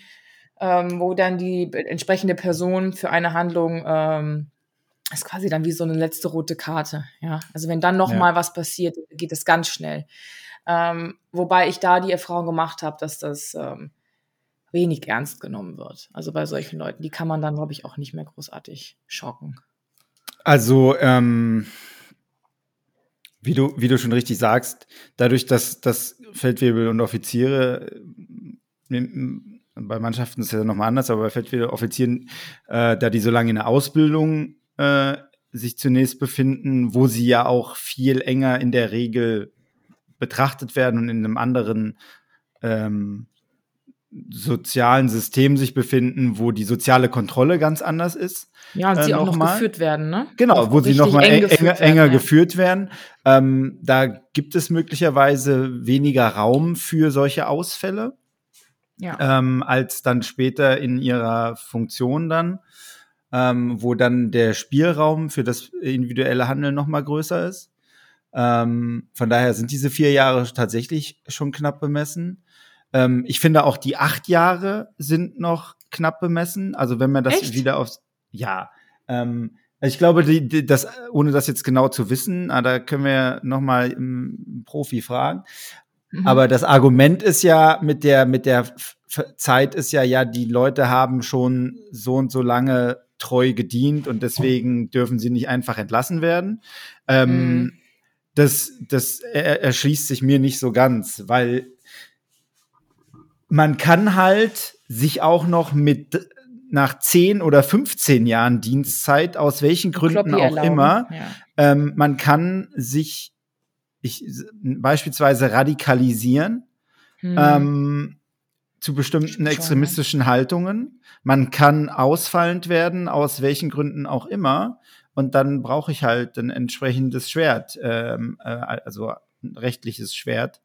ähm, 0.60 1.00
wo 1.00 1.14
dann 1.14 1.38
die 1.38 1.70
entsprechende 1.72 2.34
Person 2.34 2.92
für 2.92 3.10
eine 3.10 3.32
Handlung 3.32 3.84
ähm, 3.86 4.50
ist 5.12 5.26
quasi 5.26 5.48
dann 5.48 5.64
wie 5.64 5.72
so 5.72 5.84
eine 5.84 5.92
letzte 5.92 6.28
rote 6.28 6.56
Karte. 6.56 7.04
Ja, 7.20 7.40
also 7.52 7.68
wenn 7.68 7.80
dann 7.80 7.96
noch 7.96 8.10
ja. 8.10 8.16
mal 8.16 8.34
was 8.34 8.52
passiert, 8.52 8.96
geht 9.10 9.32
es 9.32 9.44
ganz 9.44 9.68
schnell. 9.68 10.06
Ähm, 10.66 11.18
wobei 11.30 11.68
ich 11.68 11.78
da 11.78 12.00
die 12.00 12.12
Erfahrung 12.12 12.46
gemacht 12.46 12.82
habe, 12.82 12.96
dass 12.98 13.18
das 13.18 13.54
ähm, 13.54 13.90
wenig 14.74 15.08
ernst 15.08 15.40
genommen 15.40 15.78
wird. 15.78 16.10
Also 16.12 16.32
bei 16.32 16.44
solchen 16.44 16.78
Leuten, 16.78 17.02
die 17.02 17.08
kann 17.08 17.28
man 17.28 17.40
dann, 17.40 17.54
glaube 17.54 17.72
ich, 17.72 17.86
auch 17.86 17.96
nicht 17.96 18.12
mehr 18.12 18.24
großartig 18.24 18.98
schocken. 19.06 19.56
Also, 20.44 20.94
ähm, 20.98 21.66
wie, 23.40 23.54
du, 23.54 23.72
wie 23.78 23.88
du 23.88 23.96
schon 23.96 24.12
richtig 24.12 24.36
sagst, 24.36 24.86
dadurch, 25.16 25.46
dass, 25.46 25.80
dass 25.80 26.20
Feldwebel 26.32 26.88
und 26.88 27.00
Offiziere 27.00 27.90
äh, 28.90 29.08
bei 29.76 29.98
Mannschaften 29.98 30.42
ist 30.42 30.52
ja 30.52 30.62
nochmal 30.64 30.88
anders, 30.88 31.10
aber 31.10 31.22
bei 31.22 31.30
Feldwebel 31.30 31.66
Offizieren, 31.66 32.28
äh, 32.68 32.96
da 32.96 33.10
die 33.10 33.20
so 33.20 33.30
lange 33.30 33.50
in 33.50 33.56
der 33.56 33.66
Ausbildung 33.66 34.56
äh, 34.76 35.16
sich 35.50 35.78
zunächst 35.78 36.18
befinden, 36.18 36.94
wo 36.94 37.06
sie 37.06 37.26
ja 37.26 37.46
auch 37.46 37.76
viel 37.76 38.20
enger 38.20 38.60
in 38.60 38.72
der 38.72 38.92
Regel 38.92 39.52
betrachtet 40.18 40.76
werden 40.76 41.00
und 41.00 41.08
in 41.08 41.24
einem 41.24 41.36
anderen 41.36 41.98
ähm, 42.62 43.28
sozialen 44.30 45.08
System 45.08 45.56
sich 45.56 45.74
befinden, 45.74 46.38
wo 46.38 46.52
die 46.52 46.64
soziale 46.64 47.08
Kontrolle 47.08 47.58
ganz 47.58 47.82
anders 47.82 48.14
ist. 48.14 48.50
Ja, 48.74 48.92
und 48.92 48.98
äh, 48.98 49.02
sie 49.04 49.14
auch 49.14 49.20
noch 49.26 49.32
nochmal. 49.32 49.54
geführt 49.54 49.78
werden, 49.78 50.10
ne? 50.10 50.26
Genau, 50.36 50.54
Auch 50.54 50.70
wo 50.70 50.80
sie 50.80 50.94
nochmal 50.94 51.24
eng 51.24 51.32
eng, 51.32 51.40
geführt 51.42 51.60
enger, 51.60 51.68
werden, 51.80 51.90
enger 51.92 52.04
ja. 52.06 52.12
geführt 52.12 52.56
werden. 52.56 52.90
Ähm, 53.24 53.78
da 53.82 54.06
gibt 54.06 54.54
es 54.54 54.70
möglicherweise 54.70 55.86
weniger 55.86 56.28
Raum 56.28 56.76
für 56.76 57.10
solche 57.10 57.48
Ausfälle 57.48 58.16
Ja. 58.98 59.38
ähm, 59.38 59.62
als 59.64 60.02
dann 60.02 60.22
später 60.22 60.78
in 60.78 60.98
ihrer 60.98 61.56
Funktion 61.56 62.28
dann, 62.28 62.60
ähm, 63.32 63.82
wo 63.82 63.94
dann 63.94 64.30
der 64.30 64.54
Spielraum 64.54 65.28
für 65.30 65.42
das 65.42 65.70
individuelle 65.82 66.46
Handeln 66.46 66.74
noch 66.74 66.86
mal 66.86 67.02
größer 67.02 67.48
ist. 67.48 67.72
Ähm, 68.32 69.08
von 69.12 69.28
daher 69.30 69.54
sind 69.54 69.70
diese 69.72 69.90
vier 69.90 70.12
Jahre 70.12 70.44
tatsächlich 70.52 71.20
schon 71.28 71.50
knapp 71.52 71.80
bemessen. 71.80 72.43
Ähm, 72.94 73.24
ich 73.26 73.40
finde 73.40 73.64
auch 73.64 73.76
die 73.76 73.96
acht 73.96 74.28
Jahre 74.28 74.88
sind 74.96 75.38
noch 75.38 75.74
knapp 75.90 76.20
bemessen. 76.20 76.74
Also 76.74 76.98
wenn 76.98 77.12
man 77.12 77.24
das 77.24 77.42
Echt? 77.42 77.54
wieder 77.54 77.76
aufs 77.76 78.00
ja, 78.30 78.70
ähm, 79.06 79.56
ich 79.80 79.98
glaube, 79.98 80.24
die, 80.24 80.48
die, 80.48 80.64
das, 80.64 80.86
ohne 81.12 81.30
das 81.30 81.46
jetzt 81.46 81.62
genau 81.62 81.88
zu 81.88 82.08
wissen, 82.08 82.50
ah, 82.50 82.62
da 82.62 82.78
können 82.78 83.04
wir 83.04 83.40
noch 83.42 83.60
mal 83.60 83.94
einen 83.94 84.64
Profi 84.64 85.02
fragen. 85.02 85.42
Mhm. 86.10 86.26
Aber 86.26 86.48
das 86.48 86.64
Argument 86.64 87.22
ist 87.22 87.42
ja 87.42 87.78
mit 87.82 88.02
der, 88.02 88.24
mit 88.24 88.46
der 88.46 88.64
Zeit 89.36 89.74
ist 89.74 89.92
ja, 89.92 90.02
ja, 90.02 90.24
die 90.24 90.46
Leute 90.46 90.88
haben 90.88 91.22
schon 91.22 91.78
so 91.90 92.14
und 92.14 92.32
so 92.32 92.42
lange 92.42 92.98
treu 93.18 93.52
gedient 93.52 94.08
und 94.08 94.22
deswegen 94.22 94.90
dürfen 94.90 95.18
sie 95.18 95.30
nicht 95.30 95.48
einfach 95.48 95.78
entlassen 95.78 96.20
werden. 96.20 96.62
Ähm, 97.06 97.62
Mhm. 97.62 97.72
Das, 98.36 98.72
das 98.88 99.20
er, 99.20 99.62
erschließt 99.62 100.08
sich 100.08 100.20
mir 100.20 100.40
nicht 100.40 100.58
so 100.58 100.72
ganz, 100.72 101.22
weil 101.28 101.68
man 103.48 103.76
kann 103.76 104.14
halt 104.14 104.76
sich 104.88 105.22
auch 105.22 105.46
noch 105.46 105.72
mit 105.72 106.28
nach 106.70 106.98
10 106.98 107.40
oder 107.42 107.62
15 107.62 108.26
Jahren 108.26 108.60
Dienstzeit, 108.60 109.36
aus 109.36 109.62
welchen 109.62 109.92
Gründen 109.92 110.34
auch 110.34 110.56
erlauben. 110.56 110.66
immer, 110.72 111.06
Ja. 111.10 111.26
ähm, 111.56 111.92
man 111.96 112.16
kann 112.16 112.68
sich 112.74 113.32
ich, 114.00 114.24
beispielsweise 114.62 115.50
radikalisieren 115.52 116.64
Mhm. 117.22 117.36
ähm, 117.38 118.16
zu 118.80 118.94
bestimmten 118.94 119.28
Stimmt 119.28 119.48
schon, 119.48 119.56
extremistischen 119.56 120.26
Haltungen. 120.26 121.00
Man 121.22 121.50
kann 121.50 121.88
ausfallend 121.88 122.68
werden, 122.68 123.08
aus 123.08 123.40
welchen 123.40 123.70
Gründen 123.70 124.04
auch 124.04 124.26
immer. 124.26 124.78
Und 125.14 125.34
dann 125.34 125.62
brauche 125.62 125.90
ich 125.90 126.02
halt 126.04 126.36
ein 126.36 126.50
entsprechendes 126.50 127.30
Schwert, 127.30 127.78
ähm, 127.82 128.36
äh, 128.44 128.48
also 128.50 129.14
ein 129.42 129.56
rechtliches 129.56 130.14
Schwert, 130.14 130.60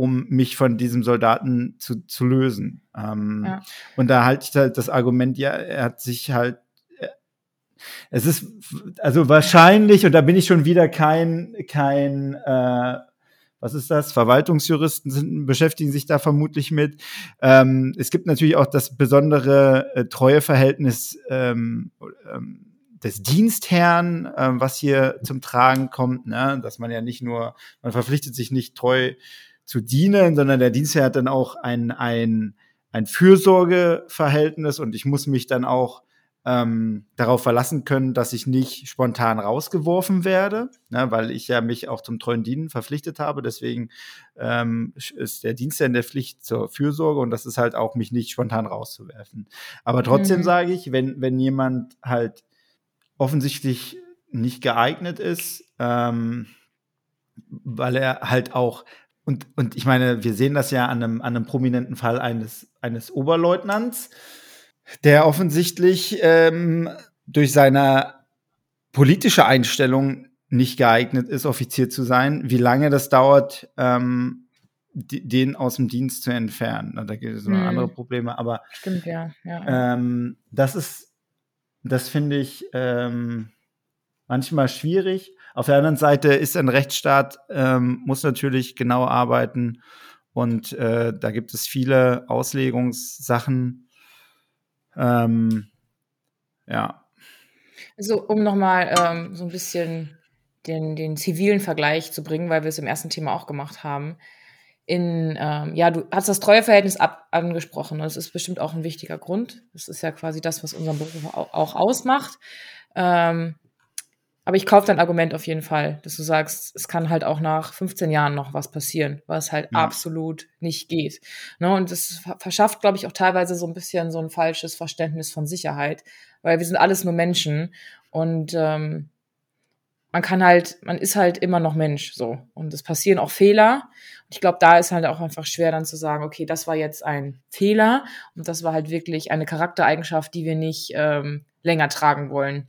um 0.00 0.24
mich 0.30 0.56
von 0.56 0.78
diesem 0.78 1.02
Soldaten 1.02 1.74
zu, 1.78 2.06
zu 2.06 2.24
lösen. 2.24 2.80
Ähm, 2.96 3.44
Ja. 3.46 3.60
Und 3.96 4.08
da 4.08 4.24
halte 4.24 4.46
ich 4.48 4.56
halt 4.56 4.78
das 4.78 4.88
Argument, 4.88 5.36
ja, 5.36 5.50
er 5.50 5.84
hat 5.84 6.00
sich 6.00 6.30
halt 6.30 6.58
äh, 6.98 7.08
es 8.08 8.24
ist 8.24 8.46
also 9.00 9.28
wahrscheinlich, 9.28 10.06
und 10.06 10.12
da 10.12 10.22
bin 10.22 10.36
ich 10.36 10.46
schon 10.46 10.64
wieder 10.64 10.88
kein, 10.88 11.54
kein 11.68 12.34
äh, 12.34 12.96
was 13.60 13.74
ist 13.74 13.90
das? 13.90 14.12
Verwaltungsjuristen 14.12 15.10
sind, 15.10 15.44
beschäftigen 15.44 15.92
sich 15.92 16.06
da 16.06 16.18
vermutlich 16.18 16.70
mit. 16.70 17.02
Ähm, 17.42 17.92
es 17.98 18.10
gibt 18.10 18.26
natürlich 18.26 18.56
auch 18.56 18.66
das 18.66 18.96
besondere 18.96 19.94
äh, 19.94 20.06
Treueverhältnis 20.06 21.18
ähm, 21.28 21.90
ähm, 22.32 22.70
des 23.04 23.22
Dienstherrn, 23.22 24.30
ähm, 24.36 24.60
was 24.60 24.76
hier 24.76 25.20
zum 25.22 25.42
Tragen 25.42 25.90
kommt, 25.90 26.26
ne? 26.26 26.58
dass 26.62 26.78
man 26.78 26.90
ja 26.90 27.02
nicht 27.02 27.22
nur, 27.22 27.54
man 27.82 27.92
verpflichtet 27.92 28.34
sich 28.34 28.50
nicht 28.50 28.76
treu 28.76 29.12
zu 29.70 29.80
dienen, 29.80 30.34
sondern 30.34 30.58
der 30.58 30.70
Dienstherr 30.70 31.04
hat 31.04 31.14
dann 31.14 31.28
auch 31.28 31.54
ein, 31.54 31.92
ein, 31.92 32.56
ein 32.90 33.06
Fürsorgeverhältnis 33.06 34.80
und 34.80 34.96
ich 34.96 35.04
muss 35.04 35.28
mich 35.28 35.46
dann 35.46 35.64
auch 35.64 36.02
ähm, 36.44 37.06
darauf 37.14 37.44
verlassen 37.44 37.84
können, 37.84 38.12
dass 38.12 38.32
ich 38.32 38.48
nicht 38.48 38.88
spontan 38.88 39.38
rausgeworfen 39.38 40.24
werde, 40.24 40.70
ne, 40.88 41.12
weil 41.12 41.30
ich 41.30 41.46
ja 41.46 41.60
mich 41.60 41.88
auch 41.88 42.00
zum 42.00 42.18
treuen 42.18 42.42
Dienen 42.42 42.68
verpflichtet 42.68 43.20
habe. 43.20 43.42
Deswegen 43.42 43.90
ähm, 44.36 44.92
ist 44.96 45.44
der 45.44 45.54
Dienst 45.54 45.78
ja 45.78 45.86
in 45.86 45.92
der 45.92 46.02
Pflicht 46.02 46.44
zur 46.44 46.68
Fürsorge 46.68 47.20
und 47.20 47.30
das 47.30 47.46
ist 47.46 47.56
halt 47.56 47.76
auch, 47.76 47.94
mich 47.94 48.10
nicht 48.10 48.30
spontan 48.32 48.66
rauszuwerfen. 48.66 49.46
Aber 49.84 50.02
trotzdem 50.02 50.40
Mhm. 50.40 50.44
sage 50.44 50.72
ich, 50.72 50.90
wenn, 50.90 51.20
wenn 51.20 51.38
jemand 51.38 51.96
halt 52.02 52.42
offensichtlich 53.18 53.98
nicht 54.32 54.62
geeignet 54.64 55.20
ist, 55.20 55.62
ähm, 55.78 56.46
weil 57.48 57.94
er 57.94 58.22
halt 58.22 58.56
auch 58.56 58.84
und, 59.30 59.46
und 59.54 59.76
ich 59.76 59.86
meine, 59.86 60.24
wir 60.24 60.34
sehen 60.34 60.54
das 60.54 60.72
ja 60.72 60.86
an 60.86 61.02
einem, 61.02 61.22
an 61.22 61.36
einem 61.36 61.46
prominenten 61.46 61.94
Fall 61.94 62.18
eines, 62.20 62.66
eines 62.80 63.12
Oberleutnants, 63.12 64.10
der 65.04 65.24
offensichtlich 65.24 66.18
ähm, 66.22 66.88
durch 67.28 67.52
seine 67.52 68.14
politische 68.92 69.46
Einstellung 69.46 70.26
nicht 70.48 70.76
geeignet 70.76 71.28
ist, 71.28 71.46
Offizier 71.46 71.88
zu 71.88 72.02
sein, 72.02 72.50
wie 72.50 72.56
lange 72.56 72.90
das 72.90 73.08
dauert, 73.08 73.68
ähm, 73.76 74.48
den 74.94 75.54
aus 75.54 75.76
dem 75.76 75.86
Dienst 75.86 76.24
zu 76.24 76.32
entfernen. 76.32 77.06
Da 77.06 77.14
gibt 77.14 77.36
es 77.36 77.46
noch 77.46 77.56
Hm. 77.56 77.68
andere 77.68 77.86
Probleme, 77.88 78.36
aber 78.36 78.62
Stimmt, 78.72 79.06
ja. 79.06 79.30
ja. 79.44 79.94
ähm, 79.94 80.38
das 80.50 80.74
ist, 80.74 81.14
das 81.84 82.08
finde 82.08 82.38
ich 82.40 82.64
ähm, 82.72 83.50
manchmal 84.26 84.68
schwierig. 84.68 85.30
Auf 85.54 85.66
der 85.66 85.76
anderen 85.76 85.96
Seite 85.96 86.34
ist 86.34 86.56
ein 86.56 86.68
Rechtsstaat, 86.68 87.38
ähm, 87.50 88.02
muss 88.06 88.22
natürlich 88.22 88.76
genau 88.76 89.06
arbeiten 89.06 89.82
und 90.32 90.72
äh, 90.72 91.12
da 91.18 91.30
gibt 91.30 91.54
es 91.54 91.66
viele 91.66 92.24
Auslegungssachen. 92.28 93.88
Ähm, 94.96 95.70
ja, 96.66 97.04
Also, 97.96 98.26
um 98.26 98.42
nochmal 98.42 98.94
ähm, 98.98 99.34
so 99.34 99.44
ein 99.44 99.50
bisschen 99.50 100.16
den, 100.66 100.96
den 100.96 101.16
zivilen 101.16 101.60
Vergleich 101.60 102.12
zu 102.12 102.22
bringen, 102.22 102.50
weil 102.50 102.62
wir 102.62 102.68
es 102.68 102.78
im 102.78 102.86
ersten 102.86 103.10
Thema 103.10 103.32
auch 103.32 103.46
gemacht 103.46 103.82
haben. 103.82 104.18
In, 104.86 105.38
ähm, 105.40 105.74
ja, 105.74 105.90
du 105.90 106.04
hast 106.10 106.28
das 106.28 106.40
Treueverhältnis 106.40 106.96
ab 106.96 107.26
angesprochen. 107.30 107.98
Das 107.98 108.16
ist 108.16 108.32
bestimmt 108.32 108.60
auch 108.60 108.74
ein 108.74 108.84
wichtiger 108.84 109.18
Grund. 109.18 109.62
Das 109.72 109.88
ist 109.88 110.02
ja 110.02 110.10
quasi 110.10 110.40
das, 110.40 110.62
was 110.62 110.74
unseren 110.74 110.98
Beruf 110.98 111.34
auch, 111.34 111.54
auch 111.54 111.74
ausmacht. 111.76 112.38
Ähm, 112.96 113.54
aber 114.50 114.56
ich 114.56 114.66
kaufe 114.66 114.88
dein 114.88 114.98
Argument 114.98 115.32
auf 115.32 115.46
jeden 115.46 115.62
Fall, 115.62 116.00
dass 116.02 116.16
du 116.16 116.24
sagst, 116.24 116.74
es 116.74 116.88
kann 116.88 117.08
halt 117.08 117.22
auch 117.22 117.38
nach 117.38 117.72
15 117.72 118.10
Jahren 118.10 118.34
noch 118.34 118.52
was 118.52 118.72
passieren, 118.72 119.22
was 119.28 119.52
halt 119.52 119.68
Ja. 119.72 119.78
absolut 119.78 120.48
nicht 120.58 120.88
geht. 120.88 121.20
Ne? 121.60 121.72
Und 121.72 121.92
das 121.92 122.18
ver- 122.24 122.36
verschafft, 122.40 122.80
glaube 122.80 122.96
ich, 122.96 123.06
auch 123.06 123.12
teilweise 123.12 123.54
so 123.54 123.64
ein 123.68 123.74
bisschen 123.74 124.10
so 124.10 124.18
ein 124.18 124.28
falsches 124.28 124.74
Verständnis 124.74 125.30
von 125.30 125.46
Sicherheit, 125.46 126.02
weil 126.42 126.58
wir 126.58 126.66
sind 126.66 126.74
alles 126.78 127.04
nur 127.04 127.12
Menschen 127.12 127.72
und 128.10 128.52
ähm, 128.54 129.10
man 130.10 130.22
kann 130.22 130.42
halt, 130.42 130.78
man 130.82 130.98
ist 130.98 131.14
halt 131.14 131.38
immer 131.38 131.60
noch 131.60 131.76
Mensch 131.76 132.12
so. 132.14 132.38
Und 132.52 132.74
es 132.74 132.82
passieren 132.82 133.20
auch 133.20 133.30
Fehler. 133.30 133.84
Und 134.24 134.34
ich 134.34 134.40
glaube, 134.40 134.58
da 134.60 134.78
ist 134.78 134.90
halt 134.90 135.06
auch 135.06 135.20
einfach 135.20 135.46
schwer 135.46 135.70
dann 135.70 135.84
zu 135.84 135.94
sagen, 135.96 136.24
okay, 136.24 136.44
das 136.44 136.66
war 136.66 136.74
jetzt 136.74 137.04
ein 137.06 137.38
Fehler 137.50 138.04
und 138.34 138.48
das 138.48 138.64
war 138.64 138.72
halt 138.72 138.90
wirklich 138.90 139.30
eine 139.30 139.46
Charaktereigenschaft, 139.46 140.34
die 140.34 140.44
wir 140.44 140.56
nicht 140.56 140.90
ähm, 140.96 141.44
länger 141.62 141.88
tragen 141.88 142.30
wollen 142.30 142.66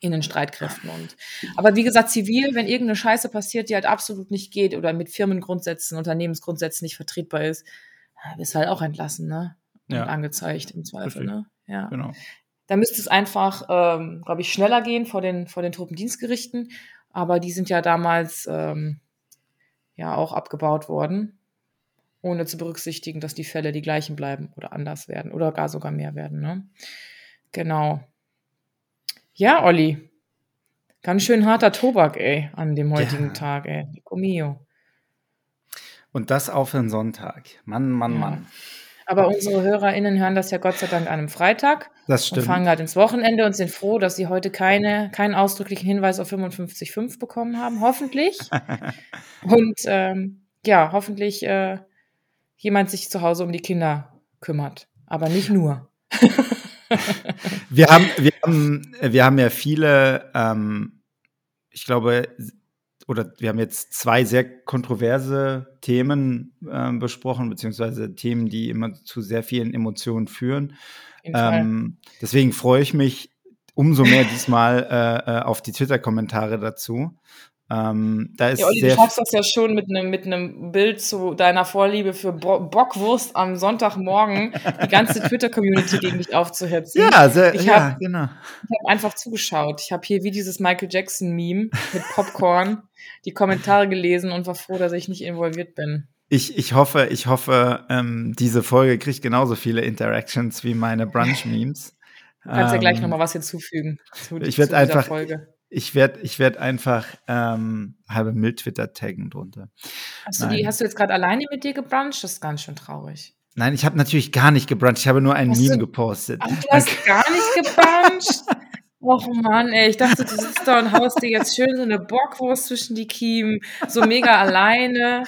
in 0.00 0.12
den 0.12 0.22
Streitkräften. 0.22 0.90
Und 0.90 1.16
aber 1.56 1.76
wie 1.76 1.82
gesagt, 1.84 2.10
zivil, 2.10 2.54
wenn 2.54 2.66
irgendeine 2.66 2.96
Scheiße 2.96 3.28
passiert, 3.28 3.68
die 3.68 3.74
halt 3.74 3.86
absolut 3.86 4.30
nicht 4.30 4.52
geht 4.52 4.74
oder 4.74 4.92
mit 4.92 5.10
Firmengrundsätzen, 5.10 5.96
Unternehmensgrundsätzen 5.98 6.84
nicht 6.84 6.96
vertretbar 6.96 7.44
ist, 7.44 7.66
ja, 8.24 8.34
bist 8.36 8.54
halt 8.54 8.68
auch 8.68 8.82
entlassen, 8.82 9.28
ne? 9.28 9.56
Und 9.88 9.96
Ja. 9.96 10.04
angezeigt 10.06 10.70
im 10.72 10.84
Zweifel, 10.84 11.22
Richtig. 11.22 11.26
ne? 11.26 11.46
Ja. 11.66 11.88
genau. 11.88 12.12
Da 12.66 12.76
müsste 12.76 13.00
es 13.00 13.08
einfach, 13.08 13.64
ähm, 13.68 14.22
glaube 14.24 14.40
ich, 14.42 14.52
schneller 14.52 14.80
gehen 14.80 15.04
vor 15.04 15.20
den, 15.20 15.48
vor 15.48 15.62
den 15.62 15.72
Truppendienstgerichten. 15.72 16.70
Aber 17.10 17.40
die 17.40 17.50
sind 17.50 17.68
ja 17.68 17.82
damals 17.82 18.46
ähm, 18.50 19.00
ja 19.96 20.14
auch 20.14 20.32
abgebaut 20.32 20.88
worden, 20.88 21.40
ohne 22.22 22.46
zu 22.46 22.56
berücksichtigen, 22.58 23.18
dass 23.20 23.34
die 23.34 23.44
Fälle 23.44 23.72
die 23.72 23.82
gleichen 23.82 24.14
bleiben 24.14 24.52
oder 24.56 24.72
anders 24.72 25.08
werden 25.08 25.32
oder 25.32 25.50
gar 25.50 25.68
sogar 25.68 25.90
mehr 25.90 26.14
werden. 26.14 26.40
Ne? 26.40 26.68
Genau. 27.52 28.00
Ja, 29.40 29.64
Olli. 29.64 29.96
Ganz 31.02 31.22
schön 31.22 31.46
harter 31.46 31.72
Tobak, 31.72 32.18
ey, 32.18 32.50
an 32.52 32.76
dem 32.76 32.92
heutigen 32.92 33.28
Ja. 33.28 33.32
Tag, 33.32 33.64
ey. 33.66 33.86
Nico 33.86 34.14
mio. 34.14 34.66
Und 36.12 36.30
das 36.30 36.50
auf 36.50 36.72
den 36.72 36.90
Sonntag. 36.90 37.44
Mann, 37.64 37.90
Mann, 37.90 38.12
Ja. 38.12 38.18
Mann. 38.18 38.46
Aber 39.06 39.28
unsere 39.28 39.62
HörerInnen 39.62 40.18
hören 40.18 40.34
das 40.34 40.50
ja 40.50 40.58
Gott 40.58 40.76
sei 40.76 40.88
Dank 40.88 41.06
an 41.06 41.14
einem 41.20 41.28
Freitag. 41.30 41.90
Das 42.06 42.24
und 42.24 42.26
stimmt. 42.26 42.46
fahren 42.48 42.64
gerade 42.64 42.82
ins 42.82 42.96
Wochenende 42.96 43.46
und 43.46 43.56
sind 43.56 43.70
froh, 43.70 43.98
dass 43.98 44.14
sie 44.14 44.26
heute 44.26 44.50
keine, 44.50 45.10
keinen 45.10 45.34
ausdrücklichen 45.34 45.86
Hinweis 45.86 46.20
auf 46.20 46.30
55.5 46.30 47.18
bekommen 47.18 47.58
haben, 47.58 47.80
hoffentlich. 47.80 48.38
und 49.44 49.80
ähm, 49.86 50.42
ja, 50.66 50.92
hoffentlich 50.92 51.46
äh, 51.46 51.78
jemand 52.58 52.90
sich 52.90 53.08
zu 53.08 53.22
Hause 53.22 53.44
um 53.44 53.52
die 53.52 53.60
Kinder 53.62 54.20
kümmert. 54.40 54.86
Aber 55.06 55.30
nicht 55.30 55.48
nur. 55.48 55.88
Wir 57.70 57.86
haben, 57.86 58.06
wir 58.18 58.32
haben, 58.44 58.96
wir 59.00 59.24
haben 59.24 59.38
ja 59.38 59.48
viele, 59.48 60.30
ähm, 60.34 61.02
ich 61.70 61.84
glaube, 61.84 62.28
oder 63.06 63.32
wir 63.38 63.48
haben 63.48 63.58
jetzt 63.58 63.94
zwei 63.94 64.24
sehr 64.24 64.62
kontroverse 64.64 65.78
Themen 65.80 66.56
äh, 66.68 66.92
besprochen, 66.92 67.48
beziehungsweise 67.48 68.14
Themen, 68.14 68.48
die 68.48 68.70
immer 68.70 68.94
zu 69.04 69.20
sehr 69.22 69.42
vielen 69.42 69.72
Emotionen 69.72 70.26
führen. 70.26 70.74
Ähm, 71.22 71.98
deswegen 72.20 72.52
freue 72.52 72.82
ich 72.82 72.94
mich 72.94 73.30
umso 73.74 74.04
mehr 74.04 74.24
diesmal 74.24 74.86
äh, 74.90 75.38
äh, 75.38 75.42
auf 75.42 75.62
die 75.62 75.72
Twitter-Kommentare 75.72 76.58
dazu. 76.58 77.16
Ähm, 77.72 78.34
da 78.36 78.48
ist 78.48 78.60
ja, 78.60 78.66
Olli, 78.66 78.80
du 78.80 78.90
schaffst 78.90 79.18
das 79.18 79.30
ja 79.30 79.44
schon 79.44 79.74
mit 79.74 79.86
einem 79.88 80.10
mit 80.10 80.72
Bild 80.72 81.00
zu 81.00 81.34
deiner 81.34 81.64
Vorliebe 81.64 82.14
für 82.14 82.32
Bo 82.32 82.58
Bockwurst 82.58 83.36
am 83.36 83.54
Sonntagmorgen 83.54 84.52
die 84.82 84.88
ganze 84.88 85.20
Twitter-Community 85.28 85.98
gegen 85.98 86.18
dich 86.18 86.34
aufzuhetzen. 86.34 87.00
Ja, 87.00 87.28
sehr, 87.28 87.54
ich 87.54 87.62
ja, 87.62 87.96
genau. 88.00 88.24
Ich 88.24 88.78
habe 88.78 88.88
einfach 88.88 89.14
zugeschaut. 89.14 89.80
Ich 89.84 89.92
habe 89.92 90.02
hier 90.04 90.24
wie 90.24 90.32
dieses 90.32 90.58
Michael 90.58 90.88
Jackson-Meme 90.90 91.70
mit 91.92 92.02
Popcorn 92.14 92.82
die 93.24 93.32
Kommentare 93.32 93.88
gelesen 93.88 94.32
und 94.32 94.48
war 94.48 94.56
froh, 94.56 94.76
dass 94.76 94.92
ich 94.92 95.08
nicht 95.08 95.22
involviert 95.22 95.76
bin. 95.76 96.08
Ich, 96.28 96.58
ich 96.58 96.74
hoffe, 96.74 97.06
ich 97.10 97.26
hoffe, 97.26 97.86
ähm, 97.88 98.34
diese 98.36 98.64
Folge 98.64 98.98
kriegt 98.98 99.22
genauso 99.22 99.54
viele 99.54 99.82
Interactions 99.82 100.64
wie 100.64 100.74
meine 100.74 101.06
Brunch-Memes. 101.06 101.96
Du 102.42 102.50
kannst 102.50 102.72
ja 102.72 102.80
gleich 102.80 102.96
ähm, 102.96 103.02
nochmal 103.02 103.18
was 103.18 103.32
hinzufügen 103.32 103.98
zu, 104.14 104.40
ich 104.40 104.58
werde 104.58 104.76
einfach, 104.76 105.06
Folge. 105.06 105.54
Ich 105.70 105.94
werde 105.94 106.20
ich 106.20 106.38
werd 106.38 106.56
einfach 106.56 107.06
ähm, 107.28 107.96
halbe 108.08 108.32
Mild-Twitter 108.32 108.92
taggen 108.92 109.30
drunter. 109.30 109.70
Hast 110.26 110.42
du, 110.42 110.48
die, 110.48 110.66
hast 110.66 110.80
du 110.80 110.84
jetzt 110.84 110.96
gerade 110.96 111.14
alleine 111.14 111.44
mit 111.50 111.62
dir 111.62 111.72
gebruncht? 111.72 112.22
Das 112.24 112.32
ist 112.32 112.40
ganz 112.40 112.62
schön 112.62 112.76
traurig. 112.76 113.34
Nein, 113.54 113.74
ich 113.74 113.84
habe 113.84 113.96
natürlich 113.96 114.32
gar 114.32 114.50
nicht 114.50 114.68
gebruncht. 114.68 114.98
Ich 114.98 115.08
habe 115.08 115.20
nur 115.20 115.34
ein 115.34 115.50
hast 115.50 115.60
Meme 115.60 115.74
du, 115.74 115.86
gepostet. 115.86 116.40
Ach, 116.42 116.48
du 116.48 116.68
hast 116.70 117.04
gar 117.04 117.24
nicht 117.30 117.54
gebruncht? 117.54 118.44
Och 119.02 119.26
Mann, 119.32 119.72
ey, 119.72 119.88
ich 119.88 119.96
dachte, 119.96 120.24
du 120.24 120.36
sitzt 120.36 120.66
da 120.66 120.78
und 120.78 120.92
haust 120.92 121.22
dir 121.22 121.30
jetzt 121.30 121.56
schön 121.56 121.74
so 121.74 121.82
eine 121.82 121.98
Bockwurst 121.98 122.66
zwischen 122.66 122.94
die 122.94 123.06
Kiemen, 123.06 123.60
so 123.88 124.02
mega 124.02 124.38
alleine, 124.38 125.24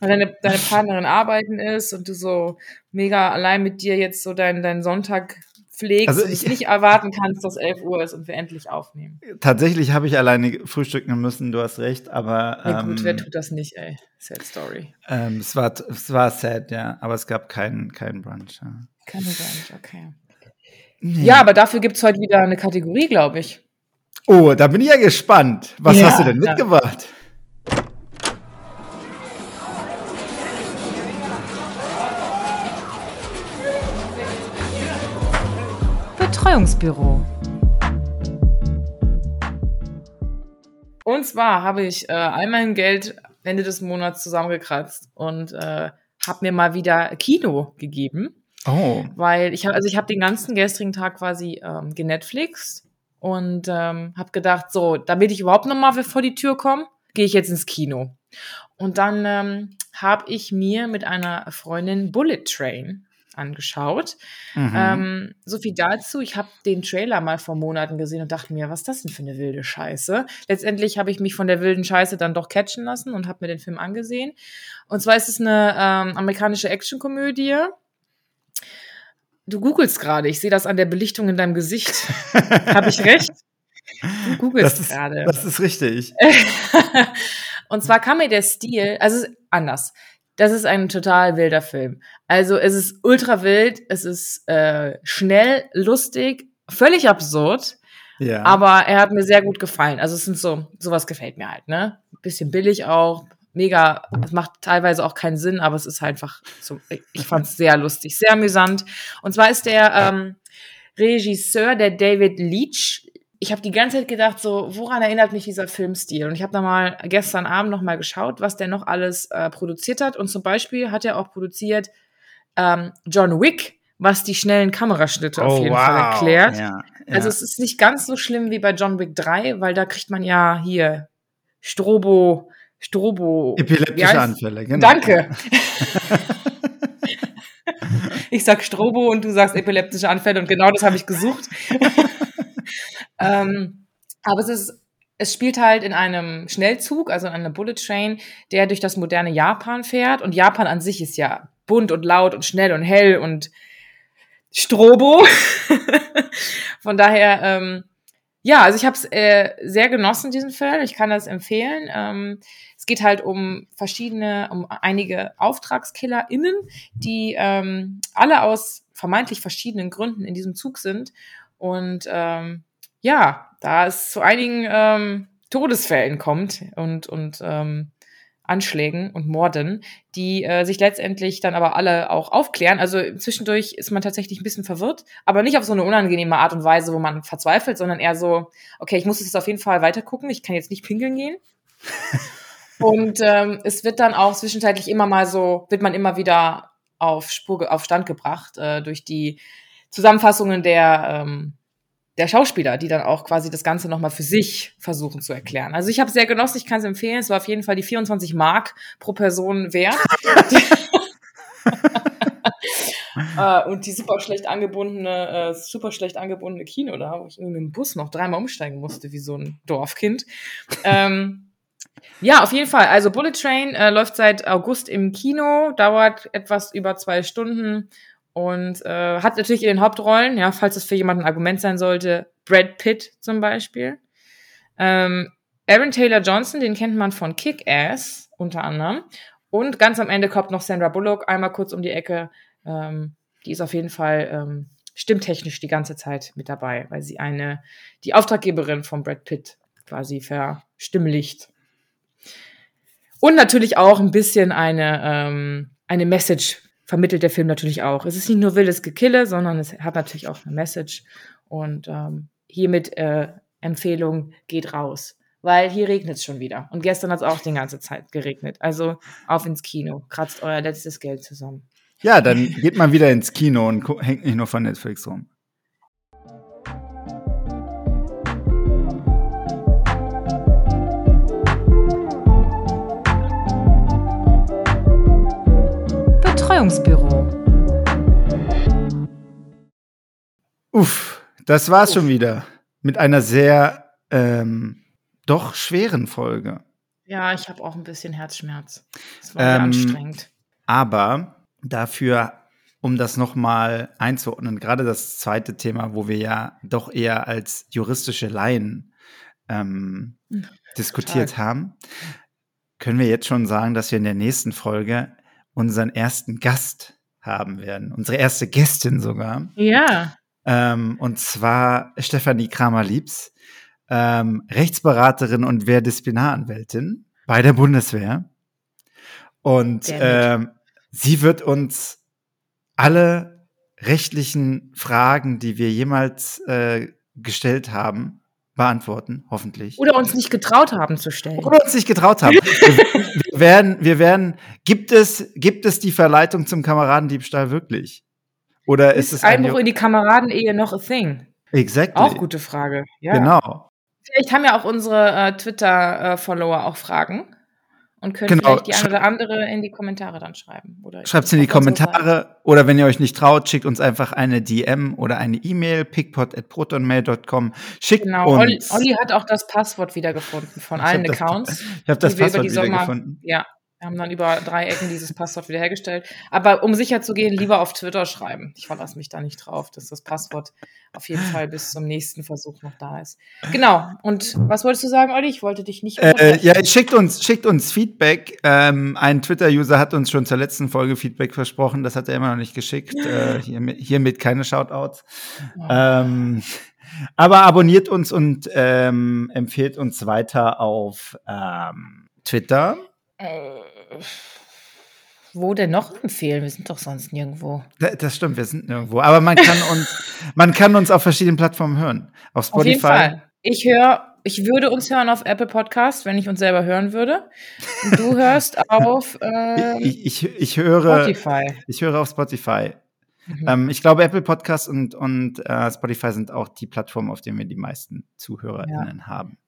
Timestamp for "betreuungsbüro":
36.44-37.24, 286.54-287.26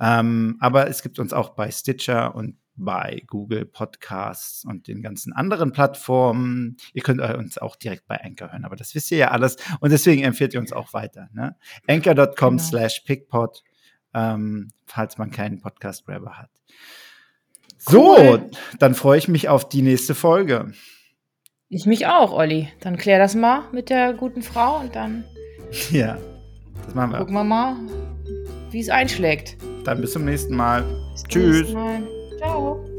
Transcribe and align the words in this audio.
Ähm, 0.00 0.56
aber 0.60 0.88
es 0.88 1.02
gibt 1.02 1.18
uns 1.18 1.32
auch 1.32 1.50
bei 1.50 1.70
Stitcher 1.70 2.34
und 2.34 2.56
bei 2.84 3.22
Google 3.26 3.66
Podcasts 3.66 4.64
und 4.64 4.88
den 4.88 5.02
ganzen 5.02 5.32
anderen 5.32 5.72
Plattformen. 5.72 6.76
Ihr 6.92 7.02
könnt 7.02 7.20
uns 7.20 7.58
auch 7.58 7.76
direkt 7.76 8.06
bei 8.06 8.22
Anchor 8.22 8.52
hören, 8.52 8.64
aber 8.64 8.76
das 8.76 8.94
wisst 8.94 9.10
ihr 9.10 9.18
ja 9.18 9.30
alles 9.30 9.56
und 9.80 9.90
deswegen 9.90 10.22
empfiehlt 10.22 10.54
ihr 10.54 10.60
uns 10.60 10.72
auch 10.72 10.92
weiter. 10.92 11.28
Ne? 11.32 11.56
Anchor.com 11.88 12.56
genau. 12.56 12.62
slash 12.62 13.00
pickpot, 13.00 13.62
ähm, 14.14 14.70
falls 14.86 15.18
man 15.18 15.30
keinen 15.30 15.60
Podcast-Grabber 15.60 16.38
hat. 16.38 16.50
So, 17.78 18.16
cool. 18.16 18.50
dann 18.78 18.94
freue 18.94 19.18
ich 19.18 19.28
mich 19.28 19.48
auf 19.48 19.68
die 19.68 19.82
nächste 19.82 20.14
Folge. 20.14 20.72
Ich 21.68 21.86
mich 21.86 22.06
auch, 22.06 22.32
Olli. 22.32 22.68
Dann 22.80 22.96
klär 22.96 23.18
das 23.18 23.34
mal 23.34 23.62
mit 23.72 23.90
der 23.90 24.12
guten 24.12 24.42
Frau 24.42 24.80
und 24.80 24.94
dann. 24.94 25.24
Ja, 25.90 26.18
das 26.84 26.94
machen 26.94 27.12
wir. 27.12 27.18
Gucken 27.20 27.32
wir 27.32 27.44
mal, 27.44 27.76
wie 28.70 28.80
es 28.80 28.90
einschlägt. 28.90 29.56
Dann 29.84 30.02
bis 30.02 30.12
zum 30.12 30.26
nächsten 30.26 30.54
Mal. 30.54 30.82
Bis 31.12 31.22
Tschüss. 31.24 31.56
Nächsten 31.60 31.74
Mal. 31.74 32.21
Ciao. 32.42 32.91